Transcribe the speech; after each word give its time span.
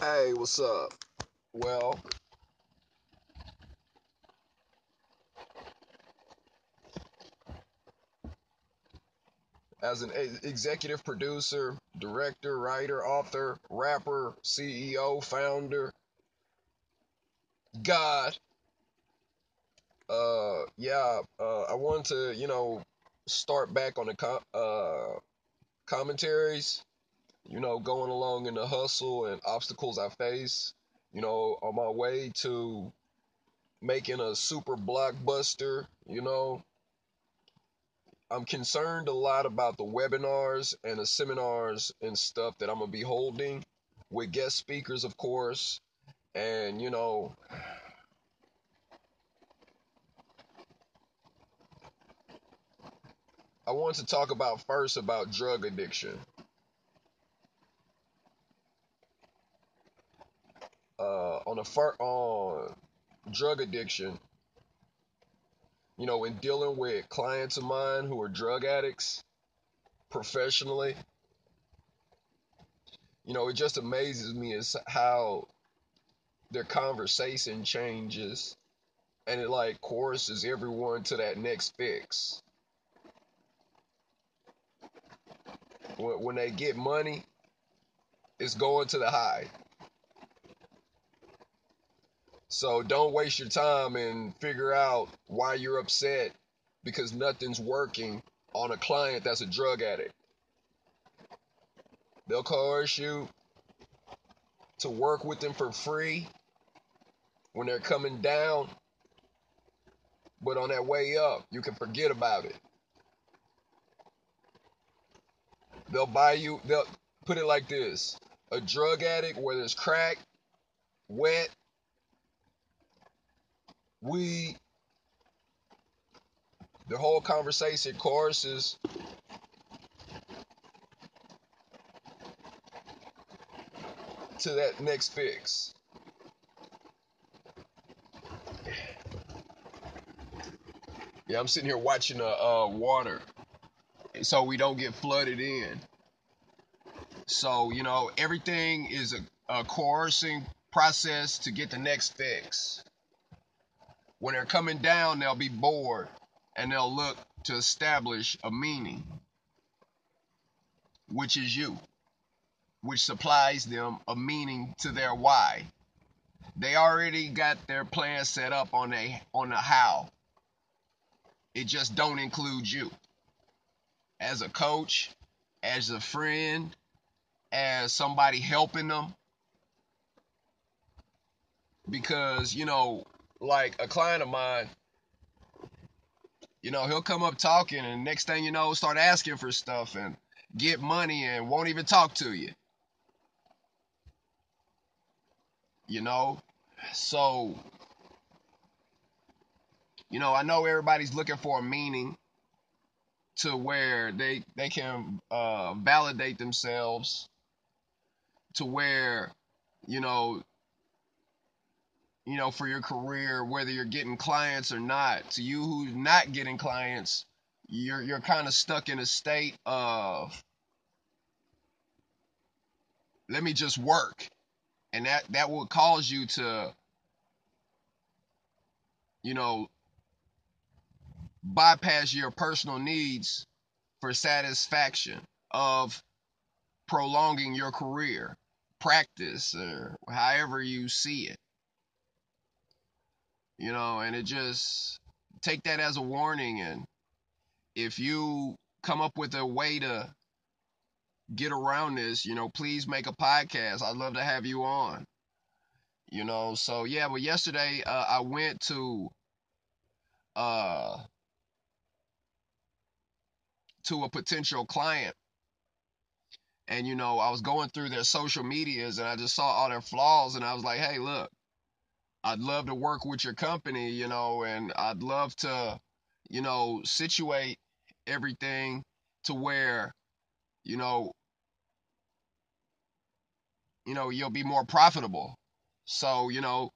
Hey, 0.00 0.32
what's 0.32 0.58
up? 0.58 0.94
Well, 1.52 2.00
as 9.82 10.00
an 10.00 10.10
executive 10.42 11.04
producer, 11.04 11.76
director, 11.98 12.58
writer, 12.58 13.06
author, 13.06 13.58
rapper, 13.68 14.32
CEO, 14.42 15.22
founder, 15.22 15.92
God, 17.82 18.38
uh, 20.08 20.62
yeah, 20.78 21.20
uh, 21.38 21.62
I 21.64 21.74
wanted 21.74 22.06
to, 22.06 22.34
you 22.40 22.46
know, 22.46 22.80
start 23.26 23.74
back 23.74 23.98
on 23.98 24.06
the 24.06 24.40
uh, 24.58 25.18
commentaries, 25.84 26.80
you 27.48 27.60
know, 27.60 27.78
going 27.78 28.10
along 28.10 28.46
in 28.46 28.54
the 28.54 28.66
hustle 28.66 29.26
and 29.26 29.40
obstacles 29.44 29.98
I 29.98 30.08
face, 30.10 30.72
you 31.12 31.20
know, 31.20 31.58
on 31.62 31.74
my 31.74 31.88
way 31.88 32.30
to 32.42 32.92
making 33.80 34.20
a 34.20 34.34
super 34.36 34.76
blockbuster, 34.76 35.86
you 36.06 36.22
know. 36.22 36.62
I'm 38.30 38.44
concerned 38.44 39.08
a 39.08 39.12
lot 39.12 39.44
about 39.44 39.76
the 39.76 39.84
webinars 39.84 40.74
and 40.84 41.00
the 41.00 41.06
seminars 41.06 41.90
and 42.00 42.16
stuff 42.16 42.56
that 42.58 42.70
I'm 42.70 42.78
going 42.78 42.86
to 42.90 42.92
be 42.92 43.02
holding 43.02 43.64
with 44.10 44.30
guest 44.30 44.56
speakers, 44.56 45.02
of 45.02 45.16
course. 45.16 45.80
And, 46.36 46.80
you 46.80 46.90
know, 46.90 47.34
I 53.66 53.72
want 53.72 53.96
to 53.96 54.06
talk 54.06 54.30
about 54.30 54.64
first 54.66 54.96
about 54.96 55.32
drug 55.32 55.64
addiction. 55.64 56.18
Uh, 61.00 61.38
on 61.46 61.58
a 61.58 61.64
fir- 61.64 61.96
on 61.98 62.74
drug 63.32 63.62
addiction, 63.62 64.20
you 65.96 66.06
know, 66.06 66.24
in 66.24 66.34
dealing 66.36 66.76
with 66.76 67.08
clients 67.08 67.56
of 67.56 67.64
mine 67.64 68.06
who 68.06 68.20
are 68.20 68.28
drug 68.28 68.66
addicts 68.66 69.24
professionally, 70.10 70.94
you 73.24 73.34
know, 73.34 73.48
it 73.48 73.54
just 73.54 73.78
amazes 73.78 74.34
me 74.34 74.54
as 74.54 74.76
how 74.86 75.48
their 76.50 76.64
conversation 76.64 77.64
changes 77.64 78.56
and 79.26 79.40
it 79.40 79.48
like 79.48 79.80
courses 79.80 80.44
everyone 80.44 81.02
to 81.04 81.16
that 81.16 81.38
next 81.38 81.76
fix. 81.76 82.42
When 85.98 86.36
they 86.36 86.50
get 86.50 86.76
money, 86.76 87.24
it's 88.38 88.54
going 88.54 88.88
to 88.88 88.98
the 88.98 89.10
high. 89.10 89.46
So 92.50 92.82
don't 92.82 93.12
waste 93.12 93.38
your 93.38 93.48
time 93.48 93.94
and 93.94 94.34
figure 94.40 94.74
out 94.74 95.08
why 95.28 95.54
you're 95.54 95.78
upset 95.78 96.32
because 96.82 97.12
nothing's 97.12 97.60
working 97.60 98.22
on 98.52 98.72
a 98.72 98.76
client 98.76 99.22
that's 99.22 99.40
a 99.40 99.46
drug 99.46 99.82
addict. 99.82 100.12
They'll 102.26 102.42
coerce 102.42 102.98
you 102.98 103.28
to 104.80 104.90
work 104.90 105.24
with 105.24 105.38
them 105.38 105.52
for 105.52 105.70
free 105.70 106.26
when 107.52 107.68
they're 107.68 107.78
coming 107.78 108.20
down, 108.20 108.68
but 110.42 110.56
on 110.56 110.70
that 110.70 110.86
way 110.86 111.16
up, 111.16 111.46
you 111.52 111.62
can 111.62 111.74
forget 111.74 112.10
about 112.10 112.46
it. 112.46 112.56
They'll 115.92 116.06
buy 116.06 116.32
you, 116.32 116.60
they'll 116.64 116.86
put 117.26 117.38
it 117.38 117.46
like 117.46 117.68
this 117.68 118.18
a 118.50 118.60
drug 118.60 119.04
addict, 119.04 119.38
whether 119.38 119.62
it's 119.62 119.74
crack, 119.74 120.18
wet, 121.06 121.48
we 124.00 124.56
the 126.88 126.98
whole 126.98 127.20
conversation 127.20 127.94
courses 127.96 128.76
to 134.40 134.50
that 134.50 134.80
next 134.80 135.14
fix. 135.14 135.74
Yeah, 141.28 141.38
I'm 141.38 141.46
sitting 141.46 141.68
here 141.68 141.78
watching 141.78 142.18
the 142.18 142.26
uh, 142.26 142.66
water 142.68 143.20
so 144.22 144.42
we 144.42 144.56
don't 144.56 144.76
get 144.76 144.94
flooded 144.94 145.40
in. 145.40 145.80
So, 147.26 147.70
you 147.70 147.82
know, 147.82 148.10
everything 148.18 148.86
is 148.90 149.14
a, 149.14 149.20
a 149.48 149.64
coercing 149.64 150.44
process 150.72 151.38
to 151.40 151.52
get 151.52 151.70
the 151.70 151.78
next 151.78 152.16
fix. 152.16 152.82
When 154.20 154.34
they're 154.34 154.44
coming 154.44 154.78
down, 154.78 155.18
they'll 155.18 155.34
be 155.34 155.48
bored 155.48 156.08
and 156.54 156.70
they'll 156.70 156.94
look 156.94 157.16
to 157.44 157.56
establish 157.56 158.36
a 158.44 158.50
meaning, 158.50 159.02
which 161.08 161.38
is 161.38 161.56
you, 161.56 161.78
which 162.82 163.00
supplies 163.00 163.64
them 163.64 163.98
a 164.06 164.14
meaning 164.14 164.74
to 164.80 164.92
their 164.92 165.14
why. 165.14 165.64
They 166.56 166.76
already 166.76 167.28
got 167.28 167.66
their 167.66 167.86
plan 167.86 168.26
set 168.26 168.52
up 168.52 168.74
on 168.74 168.92
a 168.92 169.22
on 169.32 169.52
a 169.52 169.56
how. 169.56 170.10
It 171.54 171.66
just 171.66 171.94
don't 171.94 172.18
include 172.18 172.70
you. 172.70 172.90
As 174.20 174.42
a 174.42 174.50
coach, 174.50 175.10
as 175.62 175.88
a 175.88 176.00
friend, 176.00 176.76
as 177.50 177.94
somebody 177.94 178.38
helping 178.38 178.88
them. 178.88 179.14
Because, 181.88 182.54
you 182.54 182.66
know, 182.66 183.06
like 183.40 183.76
a 183.78 183.88
client 183.88 184.22
of 184.22 184.28
mine, 184.28 184.68
you 186.62 186.70
know, 186.70 186.86
he'll 186.86 187.02
come 187.02 187.22
up 187.22 187.38
talking, 187.38 187.78
and 187.84 188.04
next 188.04 188.26
thing 188.26 188.44
you 188.44 188.52
know, 188.52 188.74
start 188.74 188.98
asking 188.98 189.38
for 189.38 189.50
stuff 189.50 189.96
and 189.96 190.16
get 190.56 190.80
money 190.80 191.24
and 191.24 191.48
won't 191.48 191.68
even 191.68 191.84
talk 191.86 192.14
to 192.14 192.32
you. 192.32 192.50
You 195.86 196.02
know, 196.02 196.40
so 196.92 197.58
you 200.10 200.18
know, 200.18 200.34
I 200.34 200.42
know 200.42 200.64
everybody's 200.66 201.14
looking 201.14 201.36
for 201.36 201.60
a 201.60 201.62
meaning 201.62 202.16
to 203.36 203.56
where 203.56 204.12
they 204.12 204.42
they 204.56 204.68
can 204.68 205.20
uh, 205.30 205.74
validate 205.74 206.36
themselves 206.38 207.28
to 208.54 208.64
where 208.64 209.32
you 209.86 210.00
know 210.00 210.42
you 212.26 212.36
know, 212.36 212.50
for 212.50 212.66
your 212.66 212.80
career, 212.82 213.44
whether 213.44 213.70
you're 213.70 213.84
getting 213.84 214.16
clients 214.16 214.72
or 214.72 214.80
not. 214.80 215.30
To 215.32 215.42
you 215.42 215.62
who's 215.62 215.94
not 215.94 216.32
getting 216.32 216.58
clients, 216.58 217.24
you're 217.66 218.02
you're 218.02 218.20
kind 218.20 218.46
of 218.46 218.54
stuck 218.54 218.88
in 218.88 218.98
a 218.98 219.06
state 219.06 219.56
of 219.66 220.42
let 223.28 223.42
me 223.42 223.52
just 223.52 223.78
work. 223.78 224.28
And 224.92 225.06
that 225.06 225.24
that 225.30 225.50
will 225.50 225.66
cause 225.66 226.10
you 226.10 226.26
to 226.26 226.74
you 229.22 229.34
know 229.34 229.68
bypass 231.42 232.12
your 232.12 232.30
personal 232.30 232.78
needs 232.78 233.46
for 234.00 234.12
satisfaction 234.12 235.20
of 235.52 236.02
prolonging 236.88 237.54
your 237.54 237.70
career, 237.70 238.36
practice, 238.80 239.54
or 239.54 239.96
however 240.08 240.60
you 240.60 240.88
see 240.88 241.28
it 241.28 241.38
you 243.60 243.72
know, 243.72 244.00
and 244.00 244.16
it 244.16 244.24
just 244.24 244.98
take 245.42 245.62
that 245.64 245.80
as 245.80 245.98
a 245.98 246.02
warning. 246.02 246.62
And 246.62 246.84
if 247.76 247.98
you 247.98 248.56
come 248.82 249.02
up 249.02 249.18
with 249.18 249.34
a 249.34 249.44
way 249.44 249.78
to 249.80 250.10
get 251.34 251.52
around 251.52 251.96
this, 251.96 252.24
you 252.24 252.34
know, 252.34 252.48
please 252.48 252.88
make 252.88 253.06
a 253.06 253.12
podcast. 253.12 253.82
I'd 253.82 253.96
love 253.96 254.14
to 254.14 254.22
have 254.24 254.46
you 254.46 254.64
on. 254.64 255.04
You 256.10 256.24
know, 256.24 256.54
so 256.54 256.84
yeah, 256.84 257.08
but 257.08 257.20
yesterday 257.20 257.82
uh, 257.86 258.06
I 258.08 258.20
went 258.22 258.60
to 258.62 259.08
uh 260.34 260.96
to 263.84 264.04
a 264.04 264.10
potential 264.10 264.64
client 264.64 265.14
and 266.68 266.86
you 266.86 266.94
know, 266.94 267.18
I 267.18 267.30
was 267.30 267.42
going 267.42 267.68
through 267.68 267.90
their 267.90 268.04
social 268.04 268.42
medias 268.42 268.98
and 268.98 269.06
I 269.06 269.16
just 269.16 269.34
saw 269.34 269.44
all 269.44 269.68
their 269.68 269.80
flaws 269.82 270.36
and 270.36 270.44
I 270.44 270.54
was 270.54 270.64
like, 270.64 270.78
"Hey, 270.80 270.98
look, 270.98 271.30
I'd 272.22 272.38
love 272.38 272.66
to 272.66 272.74
work 272.74 273.04
with 273.04 273.24
your 273.24 273.34
company, 273.34 273.90
you 273.90 274.08
know, 274.08 274.44
and 274.44 274.72
I'd 274.76 275.02
love 275.02 275.34
to, 275.36 275.78
you 276.28 276.42
know, 276.42 276.82
situate 276.84 277.58
everything 278.06 278.82
to 279.24 279.34
where, 279.34 279.94
you 280.64 280.76
know, 280.76 281.12
you 283.86 283.94
know, 283.94 284.10
you'll 284.10 284.30
be 284.30 284.44
more 284.44 284.64
profitable. 284.64 285.34
So, 285.86 286.28
you 286.28 286.40
know, 286.40 286.70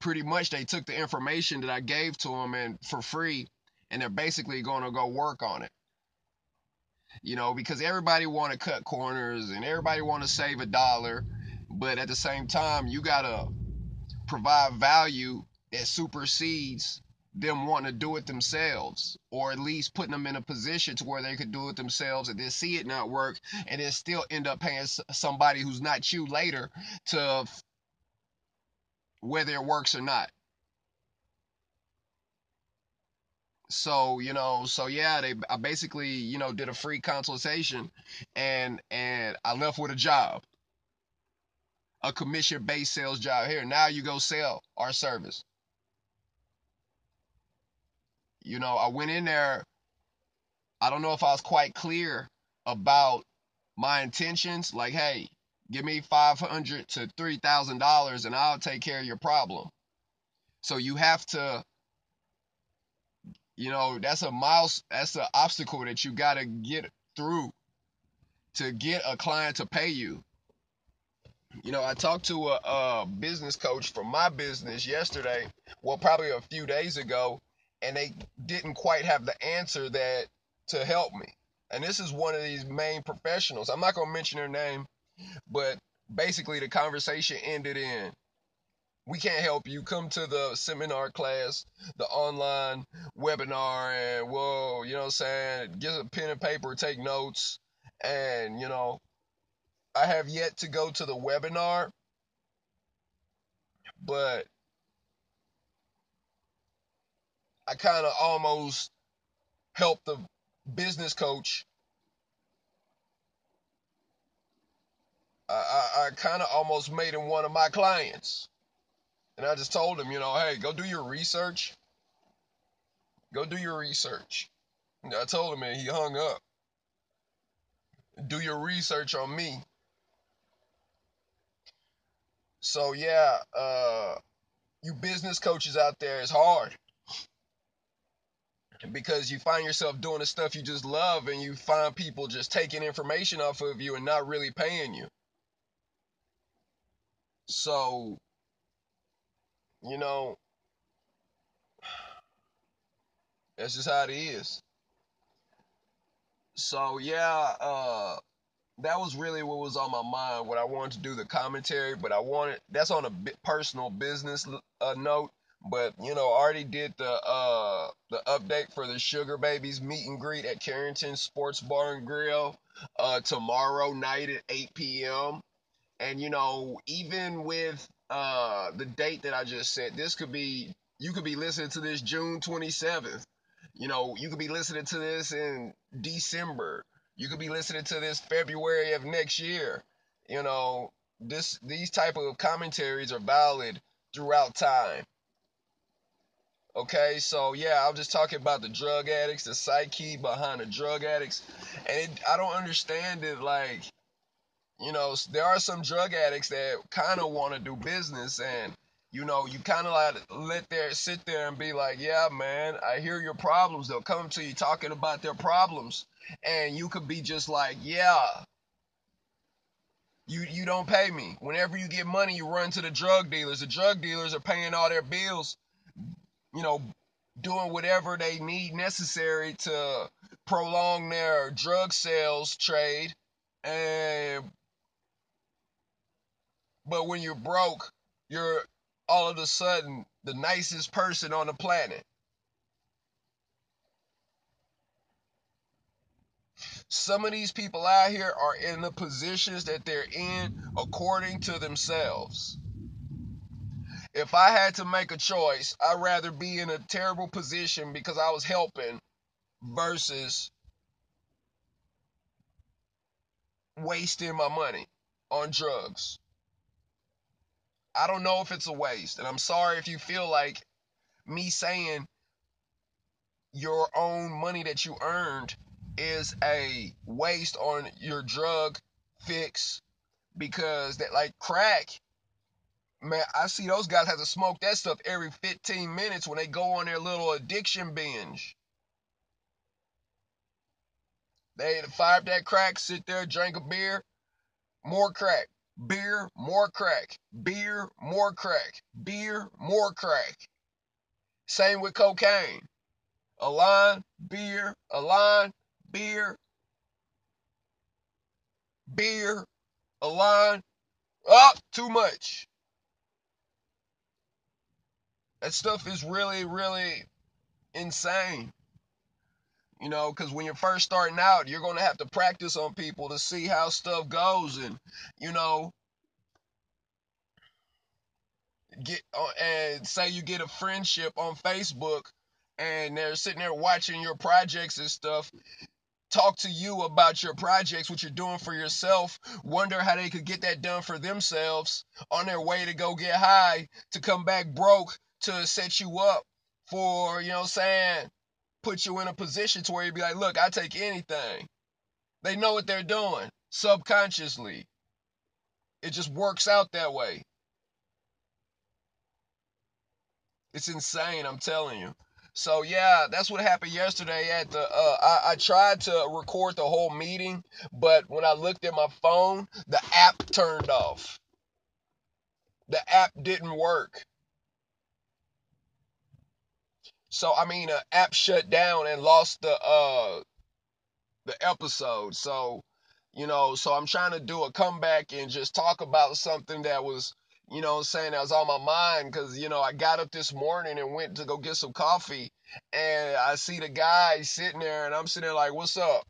pretty 0.00 0.22
much 0.22 0.50
they 0.50 0.64
took 0.64 0.84
the 0.86 0.98
information 0.98 1.60
that 1.62 1.70
I 1.70 1.80
gave 1.80 2.18
to 2.18 2.28
them 2.28 2.54
and 2.54 2.78
for 2.88 3.00
free 3.00 3.46
and 3.90 4.02
they're 4.02 4.08
basically 4.10 4.62
going 4.62 4.82
to 4.82 4.90
go 4.90 5.06
work 5.06 5.42
on 5.42 5.62
it. 5.62 5.70
You 7.22 7.36
know, 7.36 7.54
because 7.54 7.80
everybody 7.80 8.26
want 8.26 8.52
to 8.52 8.58
cut 8.58 8.84
corners 8.84 9.50
and 9.50 9.64
everybody 9.64 10.02
want 10.02 10.22
to 10.22 10.28
save 10.28 10.60
a 10.60 10.66
dollar, 10.66 11.24
but 11.70 11.98
at 11.98 12.08
the 12.08 12.16
same 12.16 12.46
time, 12.46 12.86
you 12.88 13.00
gotta 13.00 13.46
provide 14.26 14.74
value 14.74 15.44
that 15.72 15.86
supersedes 15.86 17.02
them 17.34 17.66
wanting 17.66 17.92
to 17.92 17.98
do 17.98 18.16
it 18.16 18.26
themselves 18.26 19.18
or 19.30 19.52
at 19.52 19.58
least 19.58 19.94
putting 19.94 20.12
them 20.12 20.26
in 20.26 20.36
a 20.36 20.42
position 20.42 20.96
to 20.96 21.04
where 21.04 21.22
they 21.22 21.36
could 21.36 21.52
do 21.52 21.68
it 21.68 21.76
themselves 21.76 22.28
and 22.30 22.40
then 22.40 22.50
see 22.50 22.76
it 22.76 22.86
not 22.86 23.10
work 23.10 23.38
and 23.66 23.80
then 23.80 23.92
still 23.92 24.24
end 24.30 24.46
up 24.46 24.60
paying 24.60 24.86
somebody 25.12 25.60
who's 25.60 25.82
not 25.82 26.12
you 26.12 26.26
later 26.26 26.70
to 27.06 27.46
whether 29.20 29.54
it 29.54 29.64
works 29.64 29.94
or 29.94 30.02
not. 30.02 30.30
So 33.68 34.20
you 34.20 34.32
know 34.32 34.64
so 34.66 34.86
yeah 34.86 35.20
they 35.20 35.34
i 35.50 35.56
basically 35.56 36.08
you 36.10 36.38
know 36.38 36.52
did 36.52 36.68
a 36.68 36.74
free 36.74 37.00
consultation 37.00 37.90
and 38.36 38.80
and 38.92 39.36
i 39.44 39.54
left 39.56 39.78
with 39.78 39.90
a 39.90 39.96
job 39.96 40.44
a 42.06 42.12
commission 42.12 42.64
based 42.64 42.94
sales 42.94 43.20
job 43.20 43.48
here. 43.48 43.64
Now 43.64 43.88
you 43.88 44.02
go 44.02 44.18
sell 44.18 44.62
our 44.76 44.92
service. 44.92 45.44
You 48.42 48.60
know 48.60 48.76
i 48.76 48.88
went 48.88 49.10
in 49.10 49.24
there. 49.24 49.64
I 50.80 50.90
don't 50.90 51.02
know 51.02 51.14
if 51.14 51.22
i 51.22 51.32
was 51.32 51.40
quite 51.40 51.74
clear 51.74 52.28
about 52.66 53.24
my 53.76 54.02
intentions. 54.02 54.74
Like 54.74 54.92
hey 54.94 55.28
give 55.70 55.84
me 55.84 56.00
500 56.00 56.88
to 56.88 57.08
3000 57.16 57.78
dollars 57.78 58.24
and 58.24 58.34
i'll 58.34 58.58
take 58.58 58.82
care 58.82 59.00
of 59.00 59.06
your 59.06 59.18
problem. 59.18 59.68
So 60.62 60.76
you 60.76 60.96
have 60.96 61.26
to 61.26 61.64
you 63.56 63.70
know, 63.70 63.98
that's 64.00 64.22
a 64.22 64.30
miles 64.30 64.82
that's 64.90 65.16
an 65.16 65.24
obstacle 65.34 65.84
that 65.86 66.04
you 66.04 66.12
got 66.12 66.34
to 66.34 66.46
get 66.46 66.90
through 67.16 67.50
to 68.54 68.72
get 68.72 69.02
a 69.06 69.16
client 69.16 69.56
to 69.56 69.66
pay 69.66 69.88
you. 69.88 70.22
You 71.62 71.72
know, 71.72 71.84
I 71.84 71.94
talked 71.94 72.26
to 72.26 72.48
a, 72.48 72.60
a 72.64 73.06
business 73.06 73.56
coach 73.56 73.92
for 73.92 74.04
my 74.04 74.28
business 74.28 74.86
yesterday, 74.86 75.46
well 75.82 75.98
probably 75.98 76.30
a 76.30 76.40
few 76.50 76.66
days 76.66 76.96
ago, 76.96 77.40
and 77.82 77.96
they 77.96 78.12
didn't 78.44 78.74
quite 78.74 79.04
have 79.04 79.24
the 79.26 79.44
answer 79.44 79.88
that 79.90 80.26
to 80.68 80.84
help 80.84 81.12
me. 81.14 81.26
And 81.70 81.82
this 81.82 82.00
is 82.00 82.12
one 82.12 82.34
of 82.34 82.42
these 82.42 82.64
main 82.64 83.02
professionals. 83.02 83.68
I'm 83.68 83.80
not 83.80 83.94
going 83.94 84.08
to 84.08 84.12
mention 84.12 84.38
their 84.38 84.48
name, 84.48 84.86
but 85.50 85.78
basically 86.14 86.60
the 86.60 86.68
conversation 86.68 87.38
ended 87.44 87.76
in 87.76 88.12
we 89.06 89.18
can't 89.18 89.42
help 89.42 89.68
you. 89.68 89.82
Come 89.82 90.08
to 90.10 90.26
the 90.26 90.56
seminar 90.56 91.10
class, 91.10 91.64
the 91.96 92.04
online 92.06 92.84
webinar, 93.18 93.92
and 93.92 94.28
whoa, 94.28 94.82
you 94.82 94.92
know 94.92 94.98
what 94.98 95.04
I'm 95.04 95.10
saying? 95.12 95.74
Get 95.78 96.00
a 96.00 96.04
pen 96.04 96.30
and 96.30 96.40
paper, 96.40 96.74
take 96.74 96.98
notes. 96.98 97.58
And, 98.02 98.60
you 98.60 98.68
know, 98.68 99.00
I 99.96 100.06
have 100.06 100.28
yet 100.28 100.58
to 100.58 100.68
go 100.68 100.90
to 100.90 101.06
the 101.06 101.16
webinar, 101.16 101.90
but 104.04 104.46
I 107.66 107.74
kind 107.74 108.04
of 108.04 108.12
almost 108.20 108.90
helped 109.72 110.04
the 110.04 110.18
business 110.72 111.14
coach. 111.14 111.64
I, 115.48 115.54
I, 115.54 116.06
I 116.06 116.10
kind 116.10 116.42
of 116.42 116.48
almost 116.52 116.92
made 116.92 117.14
him 117.14 117.28
one 117.28 117.44
of 117.44 117.52
my 117.52 117.68
clients. 117.68 118.48
And 119.38 119.46
I 119.46 119.54
just 119.54 119.72
told 119.72 120.00
him, 120.00 120.10
you 120.10 120.18
know, 120.18 120.34
hey, 120.34 120.56
go 120.56 120.72
do 120.72 120.84
your 120.84 121.04
research. 121.04 121.74
Go 123.34 123.44
do 123.44 123.56
your 123.56 123.78
research. 123.78 124.50
And 125.04 125.14
I 125.14 125.24
told 125.24 125.54
him, 125.54 125.62
and 125.62 125.80
he 125.80 125.86
hung 125.86 126.16
up. 126.16 126.40
Do 128.28 128.40
your 128.40 128.58
research 128.58 129.14
on 129.14 129.34
me. 129.34 129.62
So 132.66 132.94
yeah, 132.94 133.36
uh, 133.56 134.16
you 134.82 134.92
business 134.94 135.38
coaches 135.38 135.76
out 135.76 136.00
there, 136.00 136.20
it's 136.20 136.32
hard 136.32 136.74
because 138.92 139.30
you 139.30 139.38
find 139.38 139.64
yourself 139.64 140.00
doing 140.00 140.18
the 140.18 140.26
stuff 140.26 140.56
you 140.56 140.62
just 140.62 140.84
love, 140.84 141.28
and 141.28 141.40
you 141.40 141.54
find 141.54 141.94
people 141.94 142.26
just 142.26 142.50
taking 142.52 142.82
information 142.82 143.40
off 143.40 143.60
of 143.60 143.80
you 143.80 143.94
and 143.94 144.04
not 144.04 144.26
really 144.26 144.50
paying 144.50 144.94
you. 144.94 145.06
So 147.48 148.18
you 149.82 149.98
know, 149.98 150.36
that's 153.56 153.76
just 153.76 153.88
how 153.88 154.04
it 154.04 154.10
is. 154.10 154.60
So 156.56 156.98
yeah, 156.98 157.54
uh, 157.60 158.15
that 158.82 158.98
was 158.98 159.16
really 159.16 159.42
what 159.42 159.58
was 159.58 159.76
on 159.76 159.90
my 159.90 160.02
mind. 160.02 160.48
What 160.48 160.58
I 160.58 160.64
wanted 160.64 160.92
to 160.92 160.98
do 161.00 161.14
the 161.14 161.24
commentary, 161.24 161.94
but 161.96 162.12
I 162.12 162.20
wanted 162.20 162.60
that's 162.70 162.90
on 162.90 163.04
a 163.04 163.12
personal 163.44 163.90
business 163.90 164.46
uh, 164.80 164.94
note. 164.96 165.30
But 165.70 165.94
you 166.00 166.14
know, 166.14 166.28
I 166.28 166.40
already 166.40 166.64
did 166.64 166.94
the 166.98 167.10
uh, 167.10 167.88
the 168.10 168.22
update 168.26 168.72
for 168.74 168.86
the 168.86 168.98
Sugar 168.98 169.38
Babies 169.38 169.80
meet 169.80 170.06
and 170.06 170.20
greet 170.20 170.44
at 170.44 170.60
Carrington 170.60 171.16
Sports 171.16 171.60
Bar 171.60 171.94
and 171.94 172.06
Grill 172.06 172.56
uh, 172.98 173.20
tomorrow 173.20 173.92
night 173.92 174.28
at 174.30 174.42
8 174.48 174.74
p.m. 174.74 175.40
And 175.98 176.20
you 176.20 176.30
know, 176.30 176.78
even 176.86 177.44
with 177.44 177.86
uh 178.10 178.70
the 178.76 178.86
date 178.86 179.22
that 179.22 179.34
I 179.34 179.44
just 179.44 179.72
said. 179.74 179.96
This 179.96 180.14
could 180.14 180.32
be 180.32 180.72
you 180.98 181.12
could 181.12 181.24
be 181.24 181.36
listening 181.36 181.70
to 181.70 181.80
this 181.80 182.00
June 182.00 182.40
27th. 182.40 183.22
You 183.74 183.88
know, 183.88 184.14
you 184.16 184.30
could 184.30 184.38
be 184.38 184.48
listening 184.48 184.84
to 184.86 184.98
this 184.98 185.32
in 185.32 185.74
December. 186.00 186.84
You 187.16 187.28
could 187.28 187.38
be 187.38 187.48
listening 187.48 187.84
to 187.84 188.00
this 188.00 188.20
February 188.20 188.92
of 188.92 189.04
next 189.04 189.38
year. 189.38 189.82
You 190.28 190.42
know, 190.42 190.92
this 191.20 191.58
these 191.62 191.90
type 191.90 192.16
of 192.16 192.38
commentaries 192.38 193.12
are 193.12 193.18
valid 193.18 193.80
throughout 194.14 194.54
time. 194.54 195.04
Okay, 196.74 197.18
so 197.20 197.54
yeah, 197.54 197.86
I'm 197.88 197.94
just 197.94 198.12
talking 198.12 198.38
about 198.38 198.60
the 198.60 198.68
drug 198.68 199.08
addicts, 199.08 199.44
the 199.44 199.54
psyche 199.54 200.18
behind 200.18 200.60
the 200.60 200.66
drug 200.66 201.04
addicts, 201.04 201.42
and 201.88 202.12
it, 202.12 202.20
I 202.28 202.36
don't 202.36 202.54
understand 202.54 203.24
it. 203.24 203.40
Like, 203.40 203.80
you 204.78 204.92
know, 204.92 205.14
there 205.32 205.44
are 205.44 205.58
some 205.58 205.80
drug 205.80 206.12
addicts 206.12 206.50
that 206.50 206.76
kind 206.90 207.18
of 207.18 207.32
want 207.32 207.54
to 207.54 207.60
do 207.60 207.76
business 207.76 208.40
and 208.40 208.74
you 209.16 209.24
know, 209.24 209.46
you 209.46 209.58
kind 209.60 209.86
of 209.86 209.94
like 209.94 210.14
let 210.30 210.68
there 210.68 210.90
sit 210.90 211.24
there 211.24 211.48
and 211.48 211.58
be 211.58 211.72
like, 211.72 211.98
yeah, 211.98 212.28
man, 212.30 212.74
I 212.86 213.00
hear 213.00 213.18
your 213.18 213.32
problems. 213.32 213.88
They'll 213.88 214.02
come 214.02 214.28
to 214.30 214.44
you 214.44 214.52
talking 214.52 214.92
about 214.92 215.22
their 215.22 215.32
problems, 215.32 216.04
and 216.42 216.76
you 216.76 216.90
could 216.90 217.08
be 217.08 217.22
just 217.22 217.48
like, 217.48 217.78
yeah, 217.82 218.26
you 220.26 220.44
you 220.50 220.66
don't 220.66 220.86
pay 220.86 221.10
me. 221.10 221.38
Whenever 221.40 221.78
you 221.78 221.88
get 221.88 222.06
money, 222.06 222.36
you 222.36 222.46
run 222.46 222.70
to 222.72 222.82
the 222.82 222.90
drug 222.90 223.30
dealers. 223.30 223.60
The 223.60 223.66
drug 223.66 224.02
dealers 224.02 224.34
are 224.34 224.40
paying 224.40 224.74
all 224.74 224.90
their 224.90 225.00
bills, 225.00 225.56
you 226.54 226.62
know, 226.62 226.82
doing 227.40 227.72
whatever 227.72 228.18
they 228.18 228.38
need 228.38 228.74
necessary 228.74 229.54
to 229.60 230.10
prolong 230.46 231.08
their 231.08 231.50
drug 231.52 231.94
sales 231.94 232.54
trade, 232.54 233.14
and 233.64 234.44
but 236.84 237.08
when 237.08 237.22
you're 237.22 237.34
broke, 237.34 237.90
you're 238.28 238.62
all 239.08 239.28
of 239.28 239.38
a 239.38 239.46
sudden 239.46 240.04
the 240.24 240.34
nicest 240.34 240.92
person 240.92 241.32
on 241.32 241.46
the 241.46 241.54
planet. 241.54 242.04
Some 246.88 247.24
of 247.24 247.32
these 247.32 247.52
people 247.52 247.86
out 247.86 248.10
here 248.10 248.32
are 248.32 248.56
in 248.56 248.80
the 248.80 248.92
positions 248.92 249.64
that 249.64 249.84
they're 249.84 250.04
in 250.04 250.70
according 250.76 251.40
to 251.42 251.58
themselves. 251.58 252.58
If 254.14 254.34
I 254.34 254.50
had 254.50 254.76
to 254.76 254.84
make 254.84 255.10
a 255.10 255.16
choice, 255.16 255.76
I'd 255.84 256.00
rather 256.00 256.30
be 256.30 256.58
in 256.58 256.70
a 256.70 256.78
terrible 256.78 257.28
position 257.28 257.92
because 257.92 258.18
I 258.18 258.30
was 258.30 258.44
helping 258.44 259.00
versus 259.62 260.50
wasting 263.78 264.36
my 264.36 264.48
money 264.48 264.86
on 265.30 265.50
drugs. 265.50 266.18
I 267.96 268.06
don't 268.06 268.22
know 268.22 268.40
if 268.42 268.52
it's 268.52 268.66
a 268.66 268.72
waste. 268.72 269.18
And 269.18 269.26
I'm 269.26 269.38
sorry 269.38 269.78
if 269.78 269.88
you 269.88 269.98
feel 269.98 270.28
like 270.28 270.64
me 271.26 271.50
saying 271.50 272.06
your 273.52 273.88
own 273.96 274.30
money 274.30 274.64
that 274.64 274.84
you 274.84 274.96
earned 275.00 275.54
is 275.96 276.36
a 276.44 276.92
waste 277.06 277.56
on 277.56 277.88
your 277.98 278.22
drug 278.22 278.78
fix 279.26 279.80
because 280.36 280.98
that 280.98 281.12
like 281.12 281.32
crack 281.38 281.88
man 283.02 283.22
i 283.40 283.46
see 283.46 283.66
those 283.66 283.86
guys 283.86 284.06
have 284.06 284.18
to 284.18 284.26
smoke 284.26 284.58
that 284.60 284.76
stuff 284.76 284.98
every 285.06 285.30
15 285.42 285.94
minutes 285.94 286.26
when 286.28 286.36
they 286.36 286.46
go 286.46 286.62
on 286.72 286.84
their 286.86 286.98
little 286.98 287.32
addiction 287.32 287.94
binge 287.94 288.56
they 291.56 291.80
fire 291.96 292.20
that 292.20 292.44
crack 292.44 292.78
sit 292.78 293.06
there 293.06 293.24
drink 293.24 293.56
a 293.56 293.60
beer 293.60 294.02
more 294.84 295.10
crack 295.12 295.48
beer, 295.84 296.28
more 296.36 296.70
crack, 296.70 297.18
beer, 297.42 297.88
more 298.00 298.32
crack, 298.32 298.82
beer, 299.04 299.48
more 299.58 299.92
crack. 299.92 300.36
Same 301.46 301.80
with 301.80 301.94
cocaine. 301.94 302.60
A 303.40 303.50
line, 303.50 304.02
beer, 304.28 304.74
a 304.90 305.00
line, 305.00 305.52
beer, 305.90 306.38
beer, 308.94 309.44
a 310.00 310.08
line, 310.08 310.62
Oh, 311.28 311.52
too 311.72 311.88
much. 311.88 312.46
That 315.40 315.52
stuff 315.52 315.86
is 315.86 316.04
really, 316.04 316.44
really 316.44 317.04
insane. 317.74 318.52
You 319.80 319.90
know, 319.90 320.10
because 320.10 320.32
when 320.32 320.46
you're 320.46 320.54
first 320.54 320.86
starting 320.86 321.18
out, 321.20 321.48
you're 321.48 321.60
going 321.60 321.76
to 321.76 321.82
have 321.82 321.98
to 321.98 322.06
practice 322.06 322.56
on 322.56 322.74
people 322.74 323.10
to 323.10 323.18
see 323.18 323.46
how 323.46 323.68
stuff 323.68 324.08
goes. 324.08 324.56
And, 324.56 324.78
you 325.18 325.32
know, 325.32 325.72
get 328.82 329.02
uh, 329.12 329.28
and 329.42 329.86
say 329.86 330.08
you 330.08 330.22
get 330.22 330.40
a 330.40 330.48
friendship 330.48 331.12
on 331.16 331.34
Facebook 331.36 332.02
and 332.58 332.96
they're 332.96 333.16
sitting 333.16 333.40
there 333.40 333.52
watching 333.52 334.00
your 334.00 334.16
projects 334.16 334.78
and 334.78 334.90
stuff 334.90 335.30
talk 336.10 336.36
to 336.38 336.48
you 336.50 336.82
about 336.82 337.22
your 337.22 337.34
projects, 337.34 337.90
what 337.90 338.02
you're 338.02 338.10
doing 338.12 338.38
for 338.38 338.54
yourself, 338.54 339.18
wonder 339.44 339.78
how 339.80 339.96
they 339.96 340.08
could 340.08 340.24
get 340.24 340.42
that 340.42 340.62
done 340.62 340.82
for 340.82 340.98
themselves 340.98 341.84
on 342.10 342.26
their 342.26 342.40
way 342.40 342.64
to 342.64 342.74
go 342.74 342.94
get 342.94 343.14
high, 343.14 343.68
to 343.92 344.00
come 344.00 344.24
back 344.24 344.46
broke, 344.54 344.96
to 345.22 345.46
set 345.46 345.80
you 345.80 345.98
up 345.98 346.22
for, 346.68 347.20
you 347.20 347.30
know 347.30 347.44
saying, 347.44 348.08
put 348.66 348.84
you 348.84 348.98
in 348.98 349.06
a 349.06 349.14
position 349.14 349.62
to 349.62 349.70
where 349.70 349.84
you'd 349.84 349.94
be 349.94 350.00
like, 350.00 350.16
look, 350.16 350.36
I 350.36 350.48
take 350.48 350.74
anything. 350.74 351.46
They 352.24 352.34
know 352.34 352.54
what 352.54 352.66
they're 352.66 352.82
doing 352.82 353.28
subconsciously. 353.50 354.66
It 355.82 355.90
just 355.90 356.10
works 356.10 356.48
out 356.48 356.72
that 356.72 356.92
way. 356.92 357.22
It's 360.52 360.66
insane, 360.66 361.26
I'm 361.26 361.38
telling 361.38 361.78
you. 361.78 361.94
So 362.32 362.64
yeah, 362.64 363.06
that's 363.08 363.30
what 363.30 363.40
happened 363.40 363.72
yesterday 363.72 364.30
at 364.32 364.50
the. 364.50 364.58
Uh, 364.60 364.96
I, 365.00 365.20
I 365.30 365.34
tried 365.36 365.82
to 365.82 366.08
record 366.12 366.56
the 366.56 366.64
whole 366.64 366.90
meeting, 366.90 367.44
but 367.72 368.10
when 368.10 368.24
I 368.24 368.32
looked 368.32 368.64
at 368.64 368.74
my 368.74 368.88
phone, 369.00 369.46
the 369.68 369.80
app 369.94 370.26
turned 370.32 370.70
off. 370.70 371.20
The 372.68 372.80
app 372.92 373.12
didn't 373.22 373.56
work. 373.56 374.02
So 377.16 377.32
I 377.34 377.46
mean, 377.46 377.68
the 377.68 377.82
app 377.92 378.12
shut 378.12 378.50
down 378.50 378.86
and 378.86 379.00
lost 379.00 379.40
the 379.40 379.58
uh 379.58 380.20
the 381.24 381.34
episode. 381.40 382.14
So 382.14 382.60
you 383.14 383.26
know, 383.26 383.54
so 383.54 383.72
I'm 383.72 383.86
trying 383.86 384.12
to 384.12 384.20
do 384.20 384.44
a 384.44 384.52
comeback 384.52 385.14
and 385.14 385.30
just 385.30 385.54
talk 385.54 385.80
about 385.80 386.18
something 386.18 386.62
that 386.62 386.84
was 386.84 387.14
you 387.50 387.62
know 387.62 387.78
I'm 387.78 387.84
saying, 387.84 388.12
that 388.12 388.20
was 388.20 388.32
on 388.32 388.46
my 388.46 388.58
mind 388.58 389.12
because, 389.12 389.38
you 389.38 389.48
know, 389.48 389.62
I 389.62 389.72
got 389.72 389.98
up 389.98 390.10
this 390.10 390.34
morning 390.34 390.78
and 390.78 390.94
went 390.94 391.16
to 391.16 391.24
go 391.24 391.38
get 391.38 391.56
some 391.56 391.72
coffee 391.72 392.30
and 392.74 393.16
I 393.16 393.36
see 393.36 393.60
the 393.60 393.70
guy 393.70 394.20
sitting 394.22 394.60
there 394.60 394.84
and 394.84 394.94
I'm 394.94 395.06
sitting 395.06 395.26
there 395.26 395.34
like, 395.34 395.54
what's 395.54 395.78
up? 395.78 396.02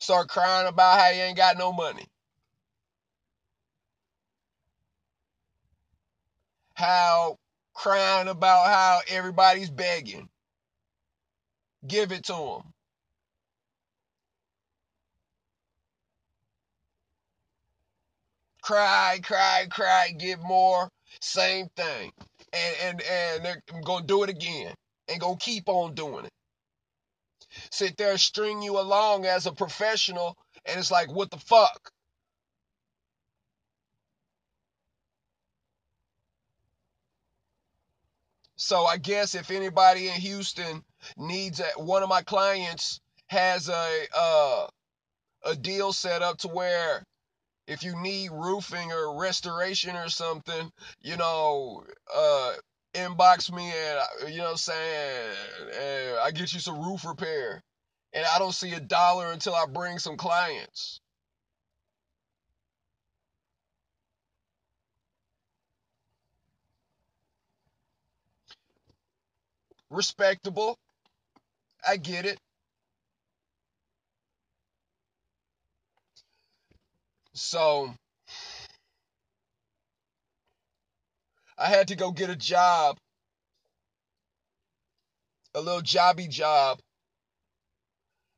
Start 0.00 0.28
crying 0.28 0.66
about 0.66 0.98
how 0.98 1.10
he 1.12 1.20
ain't 1.20 1.36
got 1.36 1.58
no 1.58 1.72
money. 1.72 2.06
How 6.74 7.36
crying 7.78 8.28
about 8.28 8.66
how 8.66 9.00
everybody's 9.08 9.70
begging. 9.70 10.28
Give 11.86 12.12
it 12.12 12.24
to 12.26 12.34
him. 12.34 12.62
cry, 18.68 19.18
cry, 19.22 19.66
cry, 19.70 20.10
give 20.18 20.40
more, 20.42 20.90
same 21.22 21.68
thing. 21.76 22.12
And 22.52 22.76
and 22.82 23.02
and 23.02 23.44
they're 23.44 23.62
gonna 23.84 24.04
do 24.06 24.24
it 24.24 24.30
again 24.30 24.74
and 25.08 25.20
gonna 25.20 25.36
keep 25.38 25.68
on 25.68 25.94
doing 25.94 26.26
it. 26.26 26.32
Sit 27.72 27.96
there, 27.96 28.18
string 28.18 28.62
you 28.62 28.78
along 28.78 29.24
as 29.24 29.46
a 29.46 29.52
professional, 29.52 30.36
and 30.66 30.78
it's 30.78 30.90
like, 30.90 31.10
what 31.10 31.30
the 31.30 31.38
fuck? 31.38 31.90
So 38.58 38.84
I 38.84 38.96
guess 38.96 39.36
if 39.36 39.52
anybody 39.52 40.08
in 40.08 40.14
Houston 40.14 40.82
needs 41.16 41.60
a, 41.60 41.80
one 41.80 42.02
of 42.02 42.08
my 42.08 42.22
clients 42.22 43.00
has 43.28 43.68
a 43.68 44.06
uh, 44.14 44.66
a 45.44 45.54
deal 45.54 45.92
set 45.92 46.22
up 46.22 46.38
to 46.38 46.48
where 46.48 47.04
if 47.68 47.84
you 47.84 47.94
need 48.02 48.32
roofing 48.32 48.90
or 48.90 49.20
restoration 49.20 49.94
or 49.94 50.08
something, 50.08 50.72
you 51.00 51.16
know, 51.16 51.84
uh, 52.12 52.54
inbox 52.94 53.52
me 53.52 53.70
and 53.70 53.98
uh, 53.98 54.26
you 54.26 54.38
know 54.38 54.44
what 54.44 54.50
I'm 54.52 54.56
saying, 54.56 55.36
and 55.80 56.18
I 56.18 56.32
get 56.32 56.52
you 56.52 56.58
some 56.58 56.82
roof 56.82 57.04
repair. 57.04 57.62
And 58.12 58.26
I 58.26 58.38
don't 58.40 58.54
see 58.54 58.72
a 58.72 58.80
dollar 58.80 59.30
until 59.30 59.54
I 59.54 59.66
bring 59.66 60.00
some 60.00 60.16
clients. 60.16 61.00
Respectable. 69.90 70.76
I 71.86 71.96
get 71.96 72.26
it. 72.26 72.38
So 77.34 77.94
I 81.58 81.68
had 81.68 81.88
to 81.88 81.96
go 81.96 82.12
get 82.12 82.30
a 82.30 82.36
job, 82.36 82.98
a 85.54 85.60
little 85.60 85.82
jobby 85.82 86.28
job. 86.28 86.80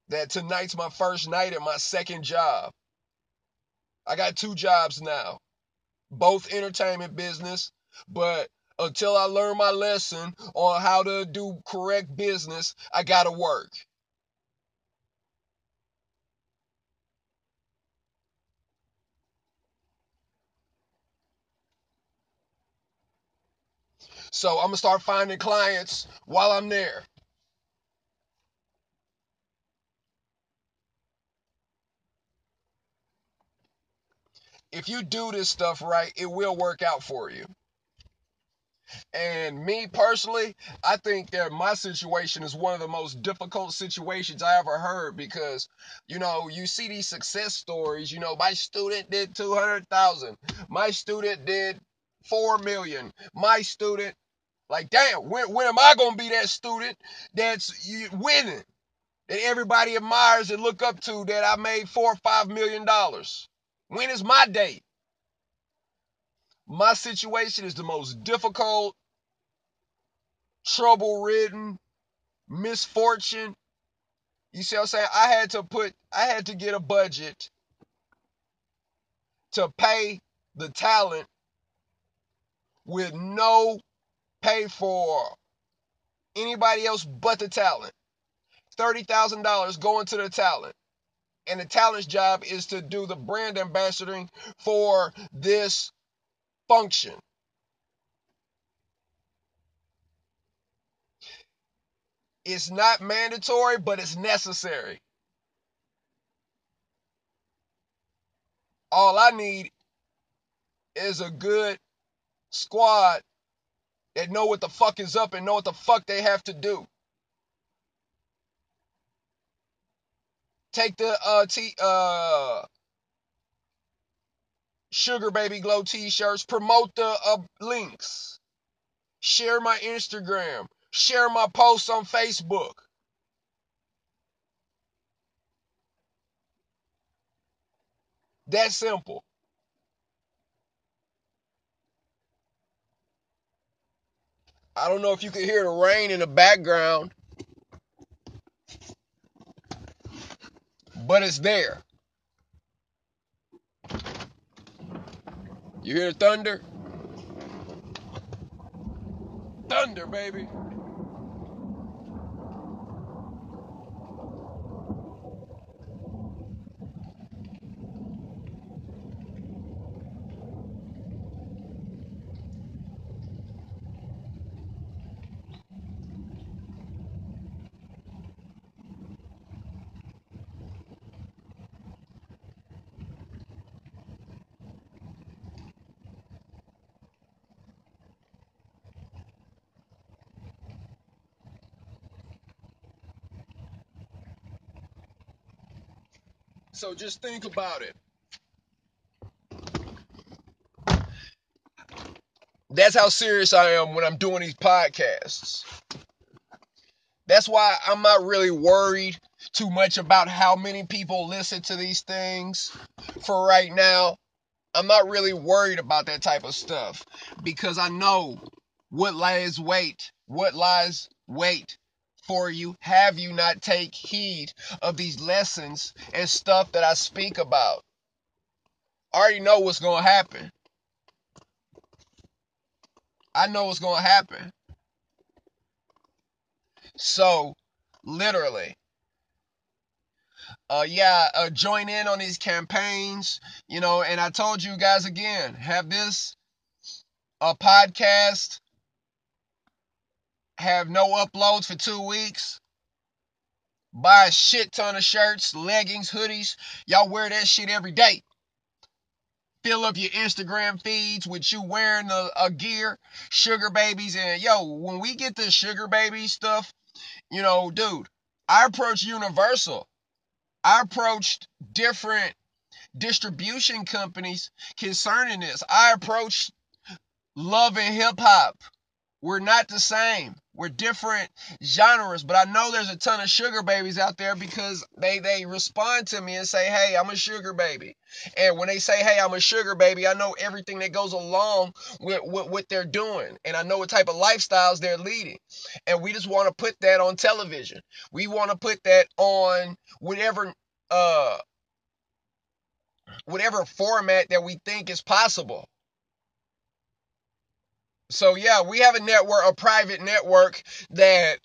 That 0.09 0.31
tonight's 0.31 0.77
my 0.77 0.91
first 0.91 1.29
night 1.29 1.53
at 1.55 1.63
my 1.63 1.77
second 1.79 2.25
job. 2.25 2.73
I 4.07 4.17
got 4.17 4.37
two 4.37 4.55
jobs 4.55 5.01
now, 5.03 5.39
both 6.11 6.53
entertainment 6.53 7.17
business, 7.17 7.73
but 8.09 8.49
until 8.81 9.17
I 9.17 9.25
learn 9.25 9.59
my 9.59 9.71
lesson 9.73 10.35
on 10.55 10.83
how 10.83 11.05
to 11.05 11.27
do 11.27 11.61
correct 11.67 12.17
business, 12.17 12.75
I 12.95 13.05
gotta 13.05 13.33
work. 13.33 13.71
So 24.33 24.59
I'm 24.59 24.67
gonna 24.69 24.79
start 24.79 25.03
finding 25.03 25.39
clients 25.39 26.09
while 26.27 26.53
I'm 26.53 26.69
there. 26.71 27.05
If 34.73 34.89
you 34.89 35.03
do 35.03 35.33
this 35.33 35.51
stuff 35.51 35.83
right, 35.83 36.13
it 36.17 36.27
will 36.27 36.57
work 36.57 36.83
out 36.83 37.03
for 37.03 37.31
you. 37.31 37.47
And 39.15 39.65
me 39.65 39.89
personally, 39.93 40.57
I 40.85 40.99
think 40.99 41.31
that 41.31 41.53
my 41.53 41.75
situation 41.75 42.45
is 42.45 42.55
one 42.57 42.75
of 42.75 42.81
the 42.81 42.89
most 42.89 43.23
difficult 43.23 43.73
situations 43.73 44.43
I 44.43 44.59
ever 44.61 44.79
heard 44.79 45.17
because, 45.17 45.69
you 46.09 46.21
know, 46.21 46.49
you 46.49 46.67
see 46.67 46.89
these 46.89 47.09
success 47.09 47.55
stories. 47.55 48.13
You 48.13 48.21
know, 48.21 48.37
my 48.37 48.53
student 48.55 49.11
did 49.11 49.35
200,000. 49.35 50.37
My 50.69 50.91
student 50.91 51.47
did 51.47 51.81
4 52.27 52.59
million. 52.59 53.13
My 53.35 53.63
student, 53.63 54.15
like, 54.71 54.91
damn, 54.91 55.31
when, 55.31 55.53
when 55.53 55.67
am 55.69 55.79
I 55.79 55.95
going 55.99 56.13
to 56.13 56.19
be 56.19 56.31
that 56.31 56.49
student 56.49 56.99
that's 57.35 57.73
winning? 58.13 58.63
That 59.29 59.41
everybody 59.45 59.97
admires 59.97 60.51
and 60.53 60.63
look 60.63 60.83
up 60.83 61.01
to 61.03 61.25
that 61.27 61.45
I 61.45 61.61
made 61.61 61.89
four 61.89 62.13
or 62.13 62.17
five 62.17 62.49
million 62.49 62.85
dollars. 62.87 63.49
When 63.89 64.11
is 64.11 64.25
my 64.25 64.47
day? 64.47 64.83
My 66.73 66.95
situation 66.95 67.65
is 67.65 67.75
the 67.75 67.83
most 67.83 68.23
difficult, 68.23 68.95
trouble 70.65 71.21
ridden, 71.21 71.77
misfortune. 72.49 73.57
You 74.53 74.63
see 74.63 74.77
what 74.77 74.83
I'm 74.83 74.87
saying? 74.87 75.09
I 75.13 75.27
had 75.33 75.51
to 75.51 75.65
put, 75.65 75.93
I 76.13 76.27
had 76.27 76.47
to 76.47 76.55
get 76.55 76.75
a 76.75 76.79
budget 76.79 77.51
to 79.55 79.69
pay 79.77 80.21
the 80.55 80.69
talent 80.69 81.27
with 82.87 83.15
no 83.15 83.81
pay 84.41 84.69
for 84.69 85.35
anybody 86.37 86.87
else 86.87 87.05
but 87.05 87.41
the 87.41 87.49
talent. 87.49 87.93
$30,000 88.79 89.81
going 89.81 90.07
to 90.07 90.17
the 90.19 90.31
talent. 90.31 90.77
And 91.49 91.59
the 91.59 91.65
talent's 91.65 92.07
job 92.07 92.45
is 92.45 92.67
to 92.67 92.81
do 92.81 93.07
the 93.07 93.17
brand 93.17 93.57
ambassadoring 93.57 94.29
for 94.61 95.13
this 95.33 95.91
function. 96.71 97.15
It's 102.47 102.71
not 102.71 103.03
mandatory, 103.03 103.79
but 103.79 104.01
it's 104.01 104.17
necessary. 104.17 105.01
All 108.93 109.19
I 109.19 109.31
need 109.31 109.73
is 110.97 111.21
a 111.21 111.31
good 111.31 111.79
squad 112.51 113.23
that 114.17 114.31
know 114.31 114.47
what 114.47 114.61
the 114.61 114.69
fuck 114.69 115.01
is 115.01 115.17
up 115.17 115.35
and 115.35 115.47
know 115.47 115.55
what 115.55 115.65
the 115.65 115.73
fuck 115.75 116.07
they 116.07 116.23
have 116.23 116.45
to 116.45 116.55
do. 116.55 116.87
Take 120.73 120.97
the 120.99 121.19
uh 121.27 121.47
t 121.47 121.75
uh 121.83 122.63
Sugar 124.91 125.31
Baby 125.31 125.61
Glow 125.61 125.83
t-shirts, 125.83 126.45
promote 126.45 126.95
the 126.97 127.17
uh, 127.27 127.39
links, 127.61 128.41
share 129.21 129.61
my 129.61 129.79
Instagram, 129.79 130.67
share 130.91 131.29
my 131.31 131.47
posts 131.53 131.89
on 131.91 132.05
Facebook. 132.05 132.75
That 138.49 138.73
simple. 138.73 139.25
I 144.77 144.89
don't 144.89 145.03
know 145.03 145.13
if 145.13 145.23
you 145.23 145.31
can 145.31 145.45
hear 145.45 145.65
the 145.65 145.71
rain 145.71 146.11
in 146.11 146.21
the 146.21 146.27
background, 146.27 147.13
but 151.07 151.23
it's 151.23 151.39
there. 151.41 151.83
You 155.83 155.95
hear 155.95 156.13
the 156.13 156.19
thunder? 156.19 156.63
Thunder, 159.69 160.07
baby. 160.07 160.49
So 196.73 196.95
just 196.95 197.21
think 197.23 197.45
about 197.45 197.83
it. 197.83 197.95
That's 202.71 202.97
how 202.97 203.09
serious 203.09 203.53
I 203.53 203.73
am 203.73 203.95
when 203.95 204.05
I'm 204.05 204.17
doing 204.17 204.41
these 204.41 204.55
podcasts. 204.55 205.65
That's 207.27 207.49
why 207.49 207.77
I'm 207.87 208.03
not 208.03 208.25
really 208.25 208.51
worried 208.51 209.19
too 209.53 209.71
much 209.71 209.99
about 209.99 210.29
how 210.29 210.57
many 210.57 210.85
people 210.87 211.29
listen 211.29 211.63
to 211.63 211.77
these 211.77 212.03
things 212.03 212.73
for 213.23 213.47
right 213.47 213.73
now. 213.73 214.17
I'm 214.75 214.87
not 214.87 215.09
really 215.09 215.33
worried 215.33 215.81
about 215.81 216.07
that 216.07 216.23
type 216.23 216.45
of 216.45 216.55
stuff 216.55 217.05
because 217.43 217.79
I 217.79 217.89
know 217.89 218.41
what 218.91 219.15
lies 219.15 219.59
wait, 219.59 220.13
what 220.27 220.55
lies 220.55 221.09
wait 221.27 221.77
for 222.31 222.49
you 222.49 222.77
have 222.79 223.19
you 223.19 223.33
not 223.33 223.61
take 223.61 223.93
heed 223.93 224.53
of 224.83 224.97
these 224.97 225.21
lessons 225.21 225.93
and 226.15 226.29
stuff 226.29 226.71
that 226.71 226.85
I 226.85 226.95
speak 226.95 227.39
about? 227.39 227.83
I 229.13 229.19
already 229.19 229.41
know 229.41 229.59
what's 229.59 229.81
going 229.81 230.05
to 230.05 230.09
happen. 230.09 230.53
I 233.35 233.49
know 233.49 233.65
what's 233.65 233.81
going 233.81 234.01
to 234.01 234.09
happen. 234.09 234.53
So, 236.97 237.55
literally, 238.05 238.77
uh, 240.69 240.87
yeah, 240.87 241.31
uh, 241.35 241.51
join 241.51 241.89
in 241.89 242.07
on 242.07 242.21
these 242.21 242.39
campaigns, 242.39 243.41
you 243.67 243.81
know, 243.81 244.03
and 244.03 244.21
I 244.21 244.31
told 244.31 244.63
you 244.63 244.77
guys 244.77 245.05
again, 245.05 245.55
have 245.55 245.91
this 245.91 246.37
a 247.41 247.57
podcast 247.57 248.61
have 250.61 250.89
no 250.89 251.09
uploads 251.25 251.67
for 251.67 251.75
two 251.75 252.07
weeks. 252.07 252.61
Buy 253.93 254.27
a 254.27 254.31
shit 254.31 254.73
ton 254.73 254.95
of 254.97 255.03
shirts, 255.03 255.55
leggings, 255.55 256.11
hoodies. 256.11 256.57
Y'all 256.87 257.09
wear 257.09 257.29
that 257.29 257.49
shit 257.49 257.71
every 257.71 257.93
day. 257.93 258.23
Fill 259.65 259.85
up 259.85 259.97
your 259.97 260.11
Instagram 260.11 260.81
feeds 260.83 261.27
with 261.27 261.53
you 261.53 261.63
wearing 261.63 262.11
a, 262.11 262.29
a 262.37 262.51
gear, 262.51 262.99
sugar 263.31 263.69
babies, 263.71 264.17
and 264.17 264.41
yo, 264.41 264.65
when 264.65 265.01
we 265.01 265.15
get 265.17 265.37
this 265.37 265.53
sugar 265.53 265.89
baby 265.89 266.29
stuff, 266.29 266.73
you 267.31 267.43
know, 267.43 267.71
dude, 267.71 268.07
I 268.49 268.65
approached 268.65 269.05
Universal. 269.05 269.87
I 270.65 270.83
approached 270.83 271.47
different 271.73 272.35
distribution 272.97 273.85
companies 273.85 274.51
concerning 274.79 275.41
this. 275.41 275.63
I 275.69 275.93
approached 275.93 276.53
Love 277.37 277.77
and 277.77 277.95
Hip 277.95 278.19
Hop. 278.19 278.57
We're 279.23 279.41
not 279.41 279.69
the 279.69 279.81
same. 279.81 280.35
We're 280.61 280.69
different 280.69 281.31
genres, 281.65 282.23
but 282.23 282.37
I 282.37 282.53
know 282.53 282.71
there's 282.71 282.91
a 282.91 282.99
ton 282.99 283.23
of 283.23 283.31
sugar 283.31 283.63
babies 283.63 283.99
out 283.99 284.19
there 284.19 284.37
because 284.37 284.87
they 284.99 285.19
they 285.19 285.47
respond 285.47 286.09
to 286.09 286.21
me 286.21 286.37
and 286.37 286.47
say, 286.47 286.67
"Hey, 286.67 286.97
I'm 286.99 287.09
a 287.09 287.17
sugar 287.17 287.55
baby." 287.55 287.97
And 288.37 288.59
when 288.59 288.69
they 288.69 288.79
say, 288.79 289.03
"Hey, 289.03 289.19
I'm 289.19 289.33
a 289.33 289.41
sugar 289.41 289.75
baby," 289.75 290.07
I 290.07 290.13
know 290.13 290.35
everything 290.39 290.81
that 290.81 290.93
goes 290.93 291.15
along 291.15 291.73
with, 292.01 292.21
with 292.25 292.49
what 292.49 292.69
they're 292.69 292.85
doing, 292.85 293.39
and 293.47 293.57
I 293.57 293.63
know 293.63 293.79
what 293.79 293.89
type 293.89 294.11
of 294.11 294.17
lifestyles 294.17 294.81
they're 294.81 294.99
leading. 294.99 295.39
And 295.87 296.03
we 296.03 296.13
just 296.13 296.27
want 296.29 296.49
to 296.49 296.55
put 296.55 296.79
that 296.83 297.01
on 297.01 297.17
television. 297.17 297.81
We 298.13 298.27
want 298.27 298.51
to 298.51 298.59
put 298.59 298.85
that 298.85 299.09
on 299.17 299.77
whatever 300.01 300.53
uh 300.91 301.39
whatever 303.25 303.65
format 303.65 304.29
that 304.31 304.45
we 304.45 304.59
think 304.67 304.91
is 304.91 305.03
possible. 305.03 305.69
So 308.11 308.35
yeah, 308.35 308.63
we 308.63 308.81
have 308.81 308.95
a 308.97 309.01
network, 309.01 309.45
a 309.47 309.55
private 309.55 310.03
network 310.03 310.63
that 310.91 311.39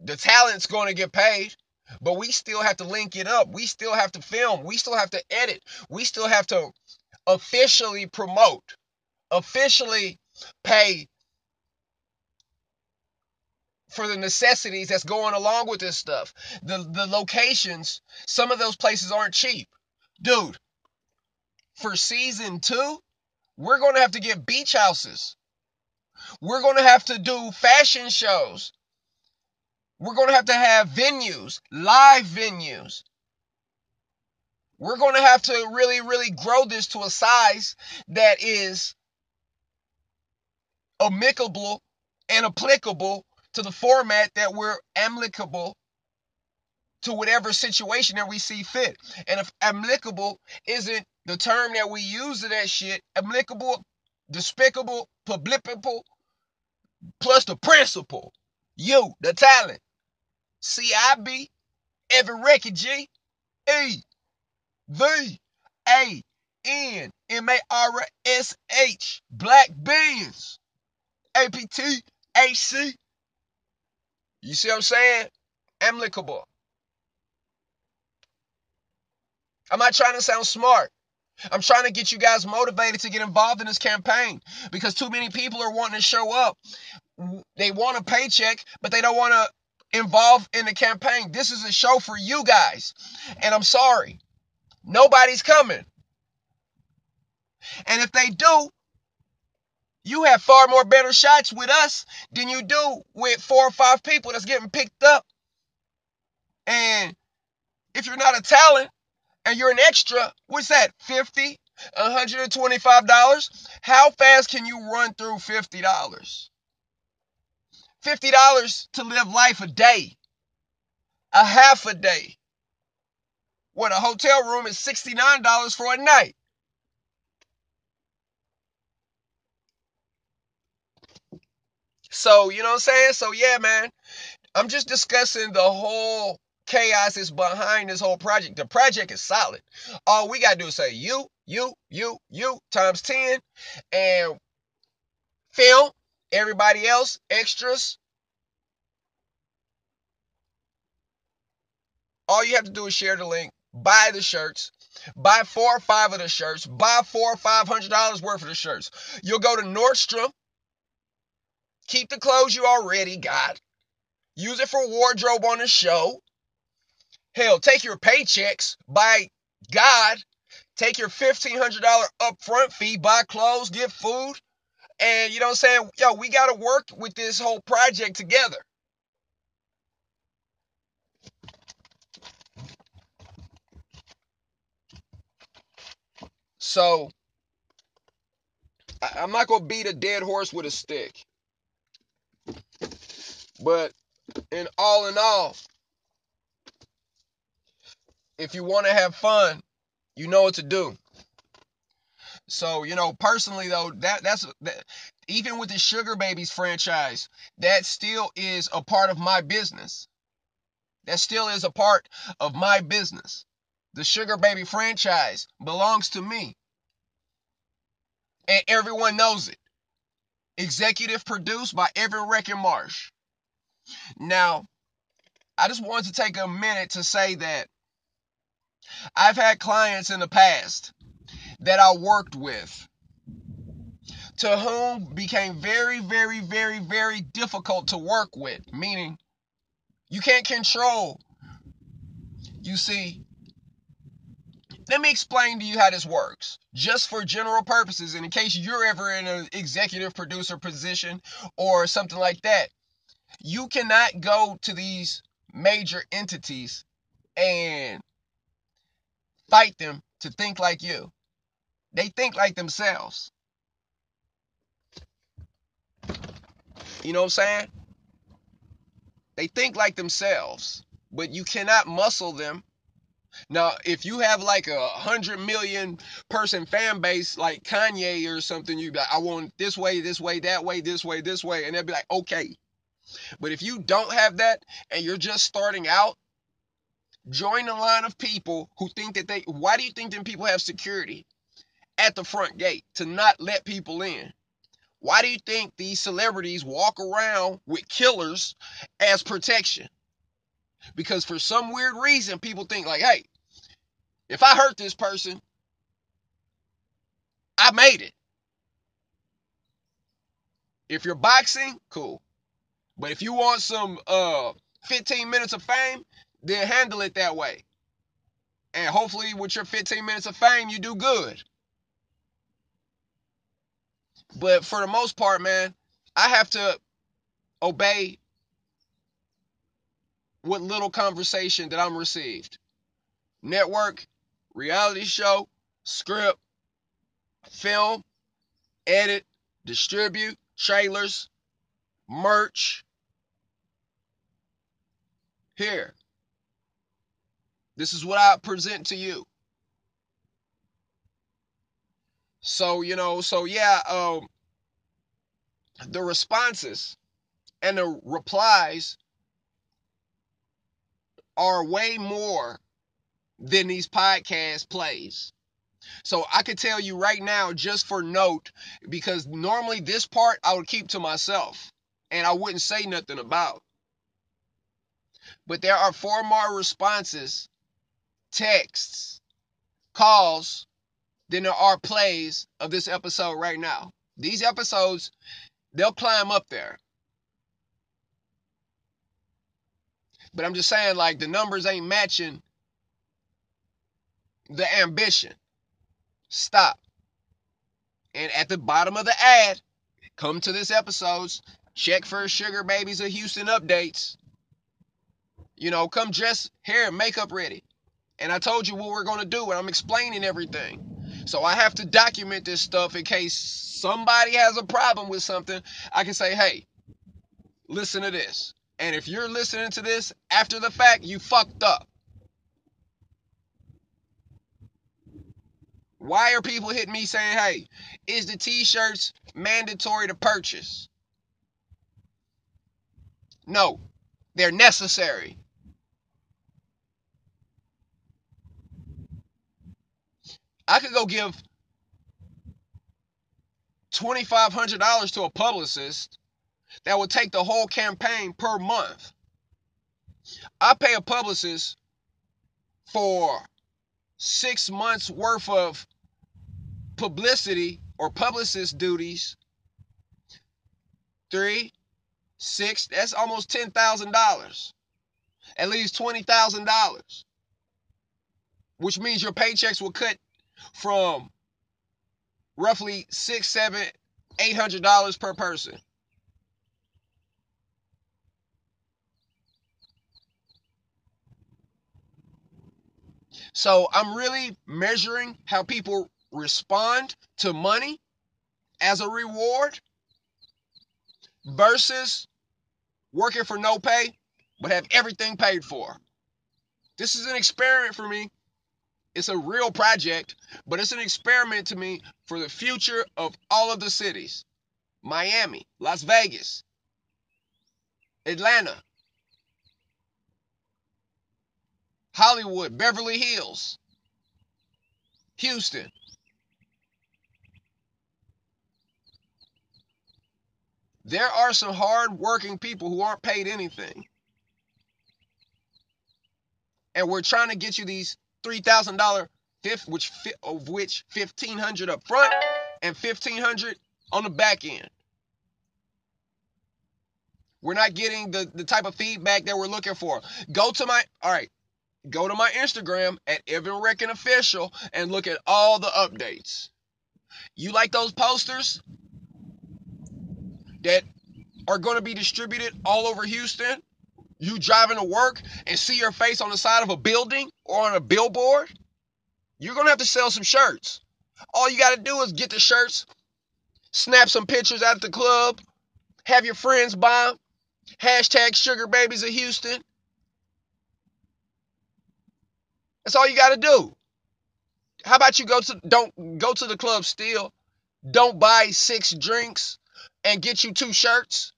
the 0.00 0.16
talent's 0.16 0.66
going 0.66 0.88
to 0.88 0.94
get 0.94 1.12
paid, 1.12 1.54
but 2.00 2.14
we 2.14 2.32
still 2.32 2.62
have 2.62 2.76
to 2.78 2.84
link 2.84 3.16
it 3.16 3.26
up. 3.28 3.48
We 3.48 3.66
still 3.66 3.94
have 3.94 4.12
to 4.12 4.22
film. 4.22 4.64
We 4.64 4.76
still 4.76 4.96
have 4.96 5.10
to 5.10 5.22
edit. 5.30 5.62
We 5.88 6.04
still 6.04 6.28
have 6.28 6.46
to 6.48 6.70
officially 7.26 8.06
promote, 8.06 8.64
officially 9.30 10.18
pay 10.64 11.08
for 13.90 14.06
the 14.08 14.16
necessities 14.16 14.88
that's 14.88 15.04
going 15.04 15.34
along 15.34 15.68
with 15.68 15.80
this 15.80 15.96
stuff. 15.96 16.34
The 16.62 16.78
the 16.78 17.06
locations, 17.06 18.02
some 18.26 18.50
of 18.50 18.58
those 18.58 18.76
places 18.76 19.12
aren't 19.12 19.34
cheap. 19.34 19.68
Dude, 20.20 20.56
for 21.76 21.94
season 21.96 22.60
2, 22.60 22.98
we're 23.56 23.78
going 23.78 23.94
to 23.94 24.00
have 24.00 24.12
to 24.12 24.20
get 24.20 24.46
beach 24.46 24.72
houses. 24.72 25.36
We're 26.40 26.62
going 26.62 26.76
to 26.76 26.82
have 26.82 27.04
to 27.06 27.18
do 27.18 27.50
fashion 27.52 28.08
shows. 28.10 28.72
We're 29.98 30.14
going 30.14 30.28
to 30.28 30.34
have 30.34 30.46
to 30.46 30.54
have 30.54 30.88
venues, 30.88 31.60
live 31.72 32.24
venues. 32.24 33.02
We're 34.78 34.98
going 34.98 35.14
to 35.14 35.22
have 35.22 35.42
to 35.42 35.70
really, 35.72 36.02
really 36.02 36.30
grow 36.30 36.66
this 36.66 36.88
to 36.88 37.00
a 37.00 37.10
size 37.10 37.76
that 38.08 38.42
is 38.42 38.94
amicable 41.00 41.80
and 42.28 42.44
applicable 42.44 43.24
to 43.54 43.62
the 43.62 43.72
format 43.72 44.30
that 44.34 44.52
we're 44.52 44.76
amicable 44.96 45.74
to 47.02 47.14
whatever 47.14 47.52
situation 47.52 48.16
that 48.16 48.28
we 48.28 48.38
see 48.38 48.62
fit. 48.62 48.96
And 49.26 49.40
if 49.40 49.50
amicable 49.62 50.40
isn't 50.66 51.06
the 51.26 51.36
term 51.36 51.74
that 51.74 51.90
we 51.90 52.00
use 52.00 52.42
to 52.42 52.48
that 52.48 52.70
shit, 52.70 53.02
applicable, 53.16 53.84
despicable, 54.30 55.08
publicable, 55.28 56.00
plus 57.20 57.44
the 57.44 57.56
principle, 57.56 58.32
you, 58.76 59.12
the 59.20 59.34
talent, 59.34 59.80
CIB, 60.62 61.48
every 62.10 62.40
record 62.40 62.74
G, 62.74 63.08
E, 63.68 63.96
V, 64.88 65.40
A, 65.88 66.22
N, 66.64 67.10
M 67.28 67.48
A 67.48 67.58
R 67.70 67.90
S 68.26 68.56
H, 68.84 69.22
Black 69.30 69.70
Beans, 69.82 70.58
APT, 71.34 71.80
AC. 72.36 72.94
You 74.42 74.54
see 74.54 74.68
what 74.68 74.76
I'm 74.76 74.82
saying? 74.82 75.28
Amicable. 75.80 76.46
I'm 79.70 79.78
not 79.80 79.94
trying 79.94 80.14
to 80.14 80.22
sound 80.22 80.46
smart. 80.46 80.90
I'm 81.50 81.60
trying 81.60 81.84
to 81.84 81.92
get 81.92 82.12
you 82.12 82.18
guys 82.18 82.46
motivated 82.46 83.00
to 83.02 83.10
get 83.10 83.22
involved 83.22 83.60
in 83.60 83.66
this 83.66 83.78
campaign 83.78 84.40
because 84.70 84.94
too 84.94 85.10
many 85.10 85.30
people 85.30 85.62
are 85.62 85.72
wanting 85.72 85.96
to 85.96 86.02
show 86.02 86.32
up. 86.32 86.56
They 87.56 87.70
want 87.70 87.98
a 87.98 88.04
paycheck, 88.04 88.64
but 88.82 88.92
they 88.92 89.00
don't 89.00 89.16
want 89.16 89.32
to 89.32 89.98
involve 89.98 90.48
in 90.52 90.66
the 90.66 90.74
campaign. 90.74 91.32
This 91.32 91.50
is 91.50 91.64
a 91.64 91.72
show 91.72 91.98
for 91.98 92.16
you 92.16 92.44
guys. 92.44 92.94
And 93.42 93.54
I'm 93.54 93.62
sorry. 93.62 94.18
Nobody's 94.84 95.42
coming. 95.42 95.84
And 97.86 98.02
if 98.02 98.12
they 98.12 98.28
do, 98.30 98.70
you 100.04 100.24
have 100.24 100.40
far 100.40 100.68
more 100.68 100.84
better 100.84 101.12
shots 101.12 101.52
with 101.52 101.68
us 101.68 102.06
than 102.32 102.48
you 102.48 102.62
do 102.62 103.02
with 103.14 103.40
four 103.40 103.64
or 103.64 103.72
five 103.72 104.02
people 104.02 104.32
that's 104.32 104.44
getting 104.44 104.70
picked 104.70 105.02
up. 105.02 105.24
And 106.66 107.14
if 107.94 108.06
you're 108.06 108.16
not 108.16 108.38
a 108.38 108.42
talent, 108.42 108.90
and 109.46 109.58
you're 109.58 109.72
an 109.72 109.80
extra, 109.80 110.32
what's 110.48 110.68
that, 110.68 110.92
50, 111.02 111.58
$125. 111.98 113.68
How 113.82 114.10
fast 114.12 114.50
can 114.50 114.66
you 114.66 114.92
run 114.92 115.14
through 115.14 115.36
$50? 115.36 116.48
$50 118.04 118.88
to 118.94 119.04
live 119.04 119.28
life 119.34 119.60
a 119.62 119.68
day, 119.68 120.16
a 121.34 121.44
half 121.44 121.86
a 121.86 121.94
day. 121.94 122.36
What 123.74 123.92
a 123.92 123.96
hotel 123.96 124.44
room 124.44 124.66
is 124.66 124.76
$69 124.78 125.42
for 125.76 125.94
a 125.94 125.98
night. 125.98 126.34
So, 132.10 132.50
you 132.50 132.60
know 132.62 132.70
what 132.70 132.74
I'm 132.74 132.80
saying? 132.80 133.12
So, 133.14 133.32
yeah, 133.32 133.58
man, 133.60 133.90
I'm 134.54 134.68
just 134.68 134.88
discussing 134.88 135.52
the 135.52 135.62
whole 135.62 136.38
chaos 136.66 137.16
is 137.16 137.30
behind 137.30 137.90
this 137.90 138.00
whole 138.00 138.18
project. 138.18 138.56
The 138.56 138.66
project 138.66 139.10
is 139.12 139.22
solid. 139.22 139.62
All 140.06 140.28
we 140.28 140.40
gotta 140.40 140.58
do 140.58 140.66
is 140.66 140.76
say 140.76 140.92
you, 140.92 141.26
you, 141.46 141.74
you, 141.90 142.18
you 142.30 142.58
times 142.72 143.02
10 143.02 143.40
and 143.92 144.38
film 145.52 145.90
everybody 146.32 146.86
else, 146.86 147.18
extras. 147.30 147.98
All 152.28 152.44
you 152.44 152.56
have 152.56 152.64
to 152.64 152.70
do 152.70 152.86
is 152.86 152.94
share 152.94 153.16
the 153.16 153.26
link, 153.26 153.52
buy 153.72 154.10
the 154.12 154.22
shirts, 154.22 154.72
buy 155.16 155.42
four 155.44 155.76
or 155.76 155.80
five 155.80 156.12
of 156.12 156.18
the 156.18 156.28
shirts, 156.28 156.66
buy 156.66 157.00
four 157.06 157.34
or 157.34 157.36
five 157.36 157.68
hundred 157.68 157.90
dollars 157.90 158.22
worth 158.22 158.42
of 158.42 158.48
the 158.48 158.54
shirts. 158.54 158.90
You'll 159.22 159.38
go 159.38 159.56
to 159.56 159.62
Nordstrom, 159.62 160.30
keep 161.86 162.08
the 162.08 162.18
clothes 162.18 162.54
you 162.54 162.66
already 162.66 163.16
got, 163.18 163.60
use 164.36 164.60
it 164.60 164.68
for 164.68 164.88
wardrobe 164.88 165.44
on 165.44 165.58
the 165.58 165.68
show, 165.68 166.20
Hell, 167.36 167.60
take 167.60 167.84
your 167.84 167.98
paychecks, 167.98 168.76
by 168.88 169.28
God, 169.70 170.16
take 170.78 170.96
your 170.96 171.10
$1,500 171.10 171.82
upfront 172.22 172.72
fee, 172.72 172.96
buy 172.96 173.24
clothes, 173.28 173.68
get 173.68 173.92
food. 173.92 174.32
And 174.98 175.34
you 175.34 175.40
know 175.40 175.48
what 175.48 175.50
I'm 175.50 175.56
saying? 175.56 175.90
Yo, 175.98 176.14
we 176.14 176.30
got 176.30 176.46
to 176.46 176.54
work 176.54 176.88
with 176.96 177.12
this 177.14 177.38
whole 177.38 177.60
project 177.60 178.16
together. 178.16 178.56
So, 186.56 187.10
I'm 189.14 189.30
not 189.30 189.46
to 189.48 189.60
beat 189.60 189.86
a 189.86 189.92
dead 189.92 190.22
horse 190.22 190.54
with 190.54 190.64
a 190.64 190.70
stick. 190.70 191.12
But 193.62 193.92
in 194.50 194.68
all 194.78 195.08
in 195.08 195.16
all, 195.18 195.54
if 198.38 198.54
you 198.54 198.64
want 198.64 198.86
to 198.86 198.92
have 198.92 199.14
fun, 199.14 199.60
you 200.16 200.28
know 200.28 200.42
what 200.42 200.54
to 200.54 200.62
do. 200.62 200.96
So, 202.48 202.84
you 202.84 202.94
know, 202.94 203.12
personally 203.12 203.68
though, 203.68 203.92
that 203.96 204.22
that's 204.22 204.46
that, 204.62 204.84
even 205.28 205.58
with 205.58 205.70
the 205.70 205.78
Sugar 205.78 206.16
Babies 206.16 206.50
franchise, 206.50 207.28
that 207.58 207.84
still 207.84 208.30
is 208.36 208.68
a 208.72 208.82
part 208.82 209.10
of 209.10 209.18
my 209.18 209.40
business. 209.40 210.08
That 211.06 211.18
still 211.20 211.48
is 211.48 211.64
a 211.64 211.70
part 211.70 212.08
of 212.40 212.54
my 212.54 212.80
business. 212.80 213.44
The 213.94 214.04
Sugar 214.04 214.36
Baby 214.36 214.64
franchise 214.64 215.46
belongs 215.64 216.10
to 216.10 216.22
me. 216.22 216.56
And 218.48 218.62
everyone 218.68 219.16
knows 219.16 219.48
it. 219.48 219.58
Executive 220.58 221.24
produced 221.24 221.74
by 221.74 221.88
Evan 221.96 222.28
Reckenmarsh. 222.28 223.10
Now, 224.18 224.66
I 225.58 225.68
just 225.68 225.84
wanted 225.84 226.14
to 226.14 226.22
take 226.22 226.36
a 226.36 226.48
minute 226.48 226.90
to 226.90 227.04
say 227.04 227.36
that 227.36 227.68
I've 229.14 229.36
had 229.36 229.58
clients 229.58 230.10
in 230.10 230.20
the 230.20 230.28
past 230.28 230.92
that 231.60 231.78
I 231.78 231.94
worked 231.94 232.34
with 232.34 232.88
to 234.38 234.56
whom 234.56 235.14
became 235.14 235.60
very, 235.60 236.00
very, 236.00 236.40
very, 236.40 236.78
very 236.78 237.20
difficult 237.20 237.88
to 237.88 237.98
work 237.98 238.36
with, 238.36 238.60
meaning 238.72 239.18
you 240.08 240.20
can't 240.20 240.46
control. 240.46 241.18
You 242.60 242.76
see, 242.76 243.24
let 244.88 245.00
me 245.00 245.10
explain 245.10 245.58
to 245.60 245.64
you 245.64 245.78
how 245.78 245.90
this 245.90 246.06
works, 246.06 246.58
just 246.74 247.08
for 247.08 247.24
general 247.24 247.62
purposes, 247.62 248.14
and 248.14 248.24
in 248.24 248.30
case 248.30 248.56
you're 248.56 248.84
ever 248.84 249.10
in 249.10 249.26
an 249.26 249.48
executive 249.52 250.14
producer 250.14 250.58
position 250.58 251.20
or 251.56 251.86
something 251.86 252.18
like 252.18 252.40
that. 252.42 252.68
You 253.40 253.68
cannot 253.68 254.20
go 254.20 254.58
to 254.62 254.74
these 254.74 255.22
major 255.52 256.02
entities 256.12 256.84
and 257.36 258.00
fight 259.48 259.76
them 259.78 260.02
to 260.20 260.30
think 260.30 260.58
like 260.58 260.82
you. 260.82 261.10
They 261.92 262.08
think 262.08 262.36
like 262.36 262.54
themselves. 262.54 263.32
You 267.02 267.12
know 267.12 267.20
what 267.20 267.26
I'm 267.26 267.30
saying? 267.30 267.68
They 269.36 269.46
think 269.48 269.76
like 269.76 269.96
themselves, 269.96 270.82
but 271.12 271.30
you 271.30 271.44
cannot 271.44 271.86
muscle 271.86 272.32
them. 272.32 272.64
Now, 273.50 273.72
if 273.84 274.04
you 274.04 274.20
have 274.20 274.42
like 274.42 274.66
a 274.66 274.88
hundred 274.88 275.38
million 275.40 275.98
person 276.30 276.64
fan 276.64 277.00
base 277.00 277.36
like 277.36 277.62
Kanye 277.62 278.34
or 278.34 278.40
something, 278.40 278.78
you 278.78 278.90
like, 278.92 279.12
I 279.12 279.18
want 279.18 279.52
this 279.58 279.76
way, 279.76 280.00
this 280.00 280.20
way, 280.20 280.40
that 280.40 280.64
way, 280.64 280.80
this 280.80 281.04
way, 281.04 281.20
this 281.20 281.44
way, 281.44 281.64
and 281.64 281.74
they'll 281.74 281.84
be 281.84 281.92
like, 281.92 282.06
okay. 282.10 282.56
But 283.38 283.52
if 283.52 283.62
you 283.62 283.78
don't 283.78 284.12
have 284.12 284.38
that 284.38 284.64
and 284.90 285.04
you're 285.04 285.18
just 285.18 285.44
starting 285.44 285.86
out, 285.86 286.16
Join 287.30 287.66
the 287.66 287.74
line 287.74 288.04
of 288.04 288.18
people 288.18 288.70
who 288.78 288.88
think 288.96 289.16
that 289.16 289.28
they. 289.28 289.42
Why 289.46 289.76
do 289.76 289.84
you 289.84 289.92
think 289.92 290.12
them 290.12 290.24
people 290.24 290.46
have 290.46 290.62
security 290.62 291.26
at 291.98 292.14
the 292.16 292.24
front 292.24 292.58
gate 292.58 292.84
to 292.96 293.06
not 293.06 293.40
let 293.40 293.64
people 293.64 294.02
in? 294.02 294.32
Why 295.00 295.22
do 295.22 295.28
you 295.30 295.38
think 295.46 295.72
these 295.76 296.00
celebrities 296.00 296.64
walk 296.64 297.00
around 297.00 297.60
with 297.66 297.88
killers 297.88 298.56
as 299.00 299.22
protection? 299.22 299.88
Because 300.96 301.24
for 301.24 301.38
some 301.38 301.72
weird 301.72 301.94
reason, 302.02 302.38
people 302.40 302.64
think 302.64 302.86
like, 302.86 303.02
hey, 303.02 303.24
if 304.28 304.42
I 304.42 304.56
hurt 304.56 304.76
this 304.76 304.94
person, 304.94 305.40
I 307.58 307.72
made 307.72 308.02
it. 308.02 308.12
If 310.88 311.04
you're 311.04 311.14
boxing, 311.16 311.78
cool. 311.90 312.22
But 312.98 313.10
if 313.12 313.22
you 313.22 313.34
want 313.34 313.62
some 313.62 313.98
uh 314.06 314.52
15 314.86 315.30
minutes 315.30 315.52
of 315.54 315.62
fame, 315.62 316.02
then 316.46 316.66
handle 316.66 317.00
it 317.02 317.14
that 317.14 317.36
way. 317.36 317.64
And 318.74 318.88
hopefully, 318.88 319.34
with 319.34 319.56
your 319.56 319.64
15 319.64 320.04
minutes 320.04 320.26
of 320.26 320.36
fame, 320.36 320.68
you 320.68 320.78
do 320.78 320.94
good. 320.94 321.42
But 324.38 324.64
for 324.64 324.80
the 324.80 324.86
most 324.86 325.16
part, 325.16 325.40
man, 325.40 325.74
I 326.14 326.28
have 326.28 326.50
to 326.50 326.78
obey 327.62 328.18
what 330.42 330.60
little 330.60 330.90
conversation 330.90 331.70
that 331.70 331.80
I'm 331.80 331.96
received. 331.96 332.58
Network, 333.42 334.06
reality 334.54 335.04
show, 335.04 335.48
script, 335.84 336.38
film, 337.50 338.04
edit, 338.86 339.24
distribute, 339.64 340.38
trailers, 340.56 341.28
merch. 342.08 342.84
Here, 345.56 345.94
this 347.76 347.92
is 347.92 348.04
what 348.04 348.18
I 348.18 348.36
present 348.38 348.86
to 348.86 348.96
you. 348.96 349.26
So, 352.40 352.82
you 352.82 352.96
know, 352.96 353.20
so 353.20 353.44
yeah, 353.44 353.80
um, 353.88 354.28
the 355.88 356.02
responses 356.02 356.96
and 357.60 357.76
the 357.78 358.00
replies 358.04 358.96
are 361.36 361.64
way 361.64 361.98
more 361.98 362.60
than 363.38 363.66
these 363.66 363.88
podcast 363.88 364.68
plays. 364.68 365.32
So 366.04 366.24
I 366.32 366.42
could 366.42 366.58
tell 366.58 366.80
you 366.80 366.96
right 366.96 367.22
now, 367.22 367.52
just 367.52 367.86
for 367.86 368.02
note, 368.02 368.50
because 368.88 369.26
normally 369.26 369.80
this 369.80 370.06
part 370.06 370.38
I 370.42 370.54
would 370.54 370.66
keep 370.66 370.88
to 370.88 371.00
myself 371.00 371.72
and 372.10 372.26
I 372.26 372.32
wouldn't 372.32 372.62
say 372.62 372.82
nothing 372.84 373.18
about. 373.18 373.62
But 375.46 375.60
there 375.62 375.76
are 375.76 375.92
four 375.92 376.22
more 376.22 376.56
responses 376.56 377.48
texts, 378.36 379.20
calls 379.94 380.66
than 381.28 381.42
there 381.42 381.52
are 381.52 381.78
plays 381.78 382.46
of 382.60 382.70
this 382.70 382.86
episode 382.86 383.34
right 383.34 383.58
now. 383.58 383.92
These 384.16 384.42
episodes, 384.42 385.10
they'll 385.74 385.92
climb 385.92 386.30
up 386.30 386.48
there. 386.48 386.78
But 390.34 390.44
I'm 390.44 390.54
just 390.54 390.68
saying, 390.68 390.96
like, 390.96 391.18
the 391.18 391.26
numbers 391.26 391.66
ain't 391.66 391.86
matching 391.86 392.42
the 394.50 394.66
ambition. 394.80 395.32
Stop. 396.28 396.78
And 398.14 398.30
at 398.32 398.48
the 398.48 398.58
bottom 398.58 398.96
of 398.96 399.06
the 399.06 399.14
ad, 399.18 399.60
come 400.16 400.40
to 400.42 400.52
this 400.52 400.70
episode's 400.70 401.42
check 401.74 402.04
for 402.04 402.28
Sugar 402.28 402.62
Babies 402.64 403.00
of 403.00 403.08
Houston 403.08 403.46
updates. 403.46 404.16
You 405.56 405.70
know, 405.70 405.88
come 405.88 406.10
dress, 406.10 406.50
hair, 406.62 406.88
and 406.88 406.98
makeup 406.98 407.32
ready. 407.32 407.64
And 408.18 408.32
I 408.32 408.38
told 408.38 408.66
you 408.68 408.76
what 408.76 408.90
we're 408.90 409.04
going 409.04 409.20
to 409.20 409.26
do, 409.26 409.44
and 409.44 409.54
I'm 409.54 409.68
explaining 409.68 410.24
everything. 410.24 411.24
So 411.26 411.42
I 411.44 411.54
have 411.54 411.74
to 411.74 411.86
document 411.86 412.44
this 412.44 412.60
stuff 412.60 412.96
in 412.96 413.04
case 413.04 413.34
somebody 413.34 414.36
has 414.36 414.56
a 414.56 414.64
problem 414.64 415.08
with 415.08 415.22
something. 415.22 415.62
I 415.92 416.04
can 416.04 416.14
say, 416.14 416.34
hey, 416.34 416.66
listen 417.68 418.02
to 418.02 418.10
this. 418.10 418.54
And 418.78 418.96
if 418.96 419.08
you're 419.08 419.28
listening 419.28 419.70
to 419.72 419.82
this 419.82 420.12
after 420.30 420.60
the 420.60 420.70
fact, 420.70 421.04
you 421.04 421.18
fucked 421.18 421.62
up. 421.62 421.88
Why 425.98 426.34
are 426.34 426.42
people 426.42 426.70
hitting 426.70 426.92
me 426.92 427.06
saying, 427.06 427.38
hey, 427.38 427.66
is 428.06 428.26
the 428.26 428.36
t 428.36 428.64
shirts 428.64 429.12
mandatory 429.34 430.08
to 430.08 430.14
purchase? 430.14 430.88
No, 433.46 433.80
they're 434.34 434.52
necessary. 434.52 435.38
I 440.68 440.80
could 440.80 440.92
go 440.92 441.06
give 441.06 441.36
$2,500 443.92 445.12
to 445.12 445.22
a 445.22 445.30
publicist 445.30 446.18
that 446.84 446.98
would 446.98 447.10
take 447.10 447.32
the 447.32 447.44
whole 447.44 447.66
campaign 447.66 448.32
per 448.32 448.58
month. 448.58 449.12
I 450.60 450.74
pay 450.74 450.94
a 450.94 451.00
publicist 451.00 451.76
for 452.92 453.40
six 454.18 454.70
months 454.70 455.10
worth 455.10 455.48
of 455.48 455.86
publicity 456.96 457.80
or 457.98 458.10
publicist 458.10 458.76
duties. 458.78 459.36
Three, 461.30 461.72
six, 462.38 462.88
that's 462.88 463.12
almost 463.12 463.50
$10,000. 463.50 464.72
At 465.58 465.68
least 465.68 465.98
$20,000. 465.98 467.24
Which 468.78 468.98
means 468.98 469.22
your 469.22 469.32
paychecks 469.32 469.80
will 469.80 469.92
cut 469.92 470.18
from 470.74 471.30
roughly 472.56 473.06
six, 473.10 473.48
seven, 473.48 473.82
eight 474.40 474.56
hundred 474.56 474.82
dollars 474.82 475.18
per 475.18 475.34
person. 475.34 475.78
So 483.54 483.88
I'm 483.92 484.16
really 484.16 484.56
measuring 484.66 485.38
how 485.44 485.62
people 485.64 486.10
respond 486.32 487.16
to 487.38 487.52
money 487.52 488.00
as 488.80 489.00
a 489.00 489.08
reward 489.08 489.80
versus 491.46 492.28
working 493.12 493.44
for 493.44 493.58
no 493.58 493.78
pay 493.78 494.16
but 494.60 494.72
have 494.72 494.86
everything 494.92 495.36
paid 495.36 495.64
for. 495.64 495.96
This 496.98 497.14
is 497.14 497.26
an 497.26 497.36
experiment 497.36 497.94
for 497.94 498.08
me 498.08 498.30
it's 499.16 499.30
a 499.30 499.36
real 499.36 499.70
project, 499.70 500.34
but 500.66 500.78
it's 500.78 500.92
an 500.92 500.98
experiment 500.98 501.68
to 501.68 501.76
me 501.76 502.02
for 502.26 502.38
the 502.38 502.50
future 502.50 503.04
of 503.16 503.34
all 503.50 503.72
of 503.72 503.80
the 503.80 503.88
cities 503.88 504.44
Miami, 505.02 505.66
Las 505.78 506.02
Vegas, 506.02 506.62
Atlanta, 508.26 508.76
Hollywood, 512.14 512.76
Beverly 512.76 513.18
Hills, 513.18 513.78
Houston. 515.36 515.90
There 521.06 521.28
are 521.28 521.54
some 521.54 521.72
hard 521.72 522.18
working 522.18 522.58
people 522.58 522.90
who 522.90 523.00
aren't 523.00 523.22
paid 523.22 523.46
anything. 523.46 524.04
And 526.94 527.08
we're 527.08 527.22
trying 527.22 527.50
to 527.50 527.56
get 527.56 527.78
you 527.78 527.84
these 527.84 528.16
three 528.46 528.60
thousand 528.60 528.96
dollar 528.96 529.28
fifth, 529.64 529.88
which 529.88 530.12
of 530.44 530.68
which 530.68 531.04
fifteen 531.08 531.58
hundred 531.58 531.90
up 531.90 532.06
front 532.06 532.32
and 532.80 532.96
fifteen 532.96 533.42
hundred 533.42 533.76
on 534.12 534.22
the 534.22 534.30
back 534.30 534.64
end. 534.64 534.88
We're 537.60 537.74
not 537.74 537.94
getting 537.94 538.30
the, 538.30 538.48
the 538.54 538.62
type 538.62 538.84
of 538.84 538.94
feedback 538.94 539.46
that 539.46 539.58
we're 539.58 539.66
looking 539.66 539.96
for. 539.96 540.20
Go 540.52 540.70
to 540.70 540.86
my 540.86 541.02
all 541.20 541.32
right, 541.32 541.50
go 542.08 542.28
to 542.28 542.34
my 542.34 542.48
Instagram 542.50 543.16
at 543.26 543.42
Evan 543.48 543.82
Reckon 543.82 544.10
Official 544.10 544.72
and 544.92 545.10
look 545.10 545.26
at 545.26 545.38
all 545.44 545.80
the 545.80 545.88
updates. 545.88 546.68
You 547.56 547.72
like 547.72 547.90
those 547.90 548.12
posters 548.12 548.80
that 550.84 551.02
are 551.66 551.78
going 551.78 551.96
to 551.96 552.02
be 552.02 552.14
distributed 552.14 552.72
all 552.84 553.08
over 553.08 553.24
Houston? 553.24 553.82
You 554.38 554.58
driving 554.58 554.98
to 554.98 555.04
work 555.04 555.40
and 555.66 555.78
see 555.78 555.98
your 555.98 556.12
face 556.12 556.40
on 556.40 556.50
the 556.50 556.58
side 556.58 556.82
of 556.82 556.90
a 556.90 556.96
building 556.96 557.50
or 557.64 557.88
on 557.88 557.94
a 557.94 558.00
billboard? 558.00 558.70
You're 559.58 559.74
going 559.74 559.86
to 559.86 559.90
have 559.90 559.98
to 559.98 560.06
sell 560.06 560.30
some 560.30 560.42
shirts. 560.42 561.00
All 561.54 561.70
you 561.70 561.78
got 561.78 561.94
to 561.96 562.02
do 562.02 562.20
is 562.20 562.32
get 562.32 562.50
the 562.50 562.60
shirts, 562.60 563.06
snap 563.90 564.28
some 564.28 564.46
pictures 564.46 564.82
at 564.82 565.00
the 565.00 565.10
club, 565.10 565.60
have 566.24 566.44
your 566.44 566.54
friends 566.54 566.94
buy 566.94 567.26
them, 567.26 567.38
hashtag 568.00 568.54
sugar 568.54 568.86
babies 568.86 569.22
of 569.22 569.30
Houston. 569.30 569.82
That's 573.04 573.16
all 573.16 573.28
you 573.28 573.36
got 573.36 573.50
to 573.50 573.56
do. 573.56 573.96
How 575.04 575.16
about 575.16 575.38
you 575.38 575.46
go 575.46 575.60
to 575.60 575.80
don't 575.86 576.38
go 576.38 576.52
to 576.52 576.66
the 576.66 576.76
club 576.76 577.04
still, 577.04 577.52
don't 578.10 578.40
buy 578.40 578.70
six 578.72 579.14
drinks 579.14 579.78
and 580.24 580.42
get 580.42 580.64
you 580.64 580.72
two 580.72 580.92
shirts? 580.92 581.52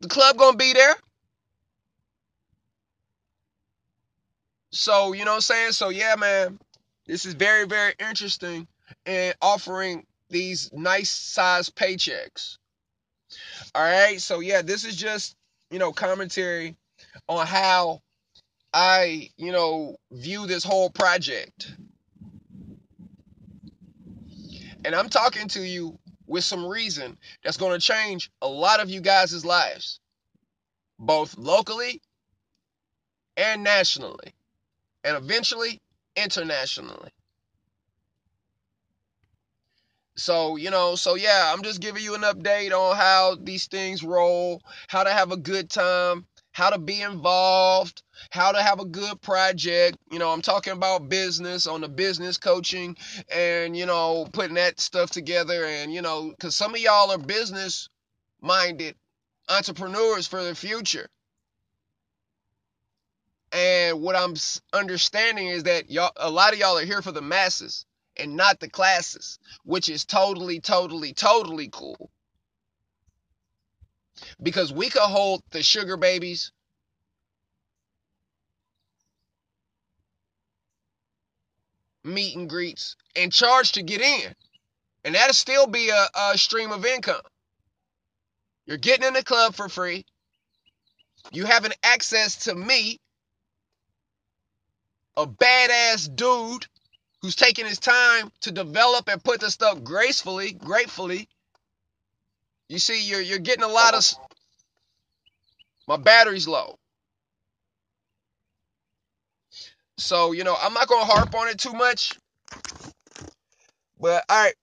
The 0.00 0.08
club 0.08 0.36
gonna 0.36 0.56
be 0.56 0.72
there. 0.72 0.96
So, 4.70 5.12
you 5.12 5.24
know 5.24 5.32
what 5.32 5.36
I'm 5.36 5.40
saying? 5.42 5.72
So 5.72 5.88
yeah, 5.88 6.14
man, 6.16 6.58
this 7.06 7.24
is 7.24 7.34
very, 7.34 7.66
very 7.66 7.94
interesting 7.98 8.68
and 9.06 9.34
offering 9.40 10.06
these 10.30 10.70
nice 10.72 11.10
size 11.10 11.70
paychecks. 11.70 12.58
All 13.74 13.82
right. 13.82 14.20
So 14.20 14.40
yeah, 14.40 14.62
this 14.62 14.84
is 14.84 14.96
just, 14.96 15.36
you 15.70 15.78
know, 15.78 15.92
commentary 15.92 16.76
on 17.28 17.46
how 17.46 18.02
I, 18.72 19.30
you 19.36 19.52
know, 19.52 19.96
view 20.12 20.46
this 20.46 20.64
whole 20.64 20.90
project. 20.90 21.74
And 24.84 24.94
I'm 24.94 25.08
talking 25.08 25.48
to 25.48 25.60
you 25.60 25.98
with 26.28 26.44
some 26.44 26.66
reason 26.66 27.18
that's 27.42 27.56
going 27.56 27.78
to 27.78 27.84
change 27.84 28.30
a 28.42 28.48
lot 28.48 28.80
of 28.80 28.90
you 28.90 29.00
guys' 29.00 29.44
lives, 29.44 30.00
both 30.98 31.36
locally 31.38 32.02
and 33.36 33.64
nationally, 33.64 34.34
and 35.04 35.16
eventually 35.16 35.80
internationally. 36.16 37.10
So, 40.16 40.56
you 40.56 40.70
know, 40.70 40.96
so 40.96 41.14
yeah, 41.14 41.52
I'm 41.54 41.62
just 41.62 41.80
giving 41.80 42.02
you 42.02 42.16
an 42.16 42.22
update 42.22 42.72
on 42.72 42.96
how 42.96 43.36
these 43.40 43.68
things 43.68 44.02
roll, 44.02 44.60
how 44.88 45.04
to 45.04 45.12
have 45.12 45.30
a 45.30 45.36
good 45.36 45.70
time, 45.70 46.26
how 46.50 46.70
to 46.70 46.78
be 46.78 47.00
involved, 47.02 48.02
how 48.30 48.52
to 48.52 48.62
have 48.62 48.80
a 48.80 48.84
good 48.84 49.20
project. 49.20 49.98
You 50.10 50.18
know, 50.18 50.30
I'm 50.30 50.42
talking 50.42 50.72
about 50.72 51.08
business 51.08 51.66
on 51.66 51.80
the 51.80 51.88
business 51.88 52.38
coaching 52.38 52.96
and, 53.34 53.76
you 53.76 53.86
know, 53.86 54.28
putting 54.32 54.54
that 54.54 54.80
stuff 54.80 55.10
together. 55.10 55.64
And, 55.64 55.92
you 55.92 56.02
know, 56.02 56.30
because 56.30 56.54
some 56.54 56.74
of 56.74 56.80
y'all 56.80 57.10
are 57.10 57.18
business 57.18 57.88
minded 58.40 58.94
entrepreneurs 59.48 60.26
for 60.26 60.42
the 60.42 60.54
future. 60.54 61.08
And 63.52 64.02
what 64.02 64.14
I'm 64.14 64.34
understanding 64.72 65.46
is 65.46 65.64
that 65.64 65.90
y'all, 65.90 66.12
a 66.16 66.30
lot 66.30 66.52
of 66.52 66.58
y'all 66.58 66.78
are 66.78 66.84
here 66.84 67.00
for 67.02 67.12
the 67.12 67.22
masses 67.22 67.86
and 68.16 68.36
not 68.36 68.60
the 68.60 68.68
classes, 68.68 69.38
which 69.64 69.88
is 69.88 70.04
totally, 70.04 70.60
totally, 70.60 71.14
totally 71.14 71.68
cool 71.72 72.10
because 74.42 74.72
we 74.72 74.88
could 74.88 75.02
hold 75.02 75.42
the 75.50 75.62
sugar 75.62 75.96
babies 75.96 76.52
meet 82.08 82.36
and 82.36 82.50
greets 82.50 82.96
and 83.16 83.32
charge 83.32 83.72
to 83.72 83.82
get 83.82 84.00
in. 84.02 84.34
And 85.04 85.14
that'll 85.14 85.34
still 85.34 85.66
be 85.66 85.90
a, 85.90 86.08
a 86.32 86.38
stream 86.38 86.72
of 86.72 86.86
income. 86.86 87.20
You're 88.66 88.78
getting 88.78 89.06
in 89.06 89.14
the 89.14 89.24
club 89.24 89.54
for 89.54 89.68
free. 89.68 90.04
You 91.32 91.46
having 91.46 91.72
access 91.82 92.44
to 92.44 92.54
me, 92.54 92.98
a 95.16 95.26
badass 95.26 96.14
dude 96.14 96.66
who's 97.22 97.36
taking 97.36 97.66
his 97.66 97.78
time 97.80 98.30
to 98.42 98.52
develop 98.52 99.08
and 99.08 99.22
put 99.22 99.40
the 99.40 99.50
stuff 99.50 99.82
gracefully, 99.84 100.52
gratefully 100.52 101.28
you 102.68 102.78
see, 102.78 103.02
you're 103.02 103.20
you're 103.22 103.38
getting 103.38 103.64
a 103.64 103.68
lot 103.68 103.94
of. 103.94 104.04
My 105.88 105.96
battery's 105.96 106.48
low. 106.48 106.78
So, 109.98 110.32
you 110.32 110.44
know, 110.44 110.56
I'm 110.60 110.74
not 110.74 110.88
going 110.88 111.02
to 111.06 111.12
harp 111.12 111.34
on 111.34 111.48
it 111.48 111.58
too 111.58 111.72
much. 111.74 112.18
But, 114.00 114.24
all 114.28 114.44
right. 114.44 114.54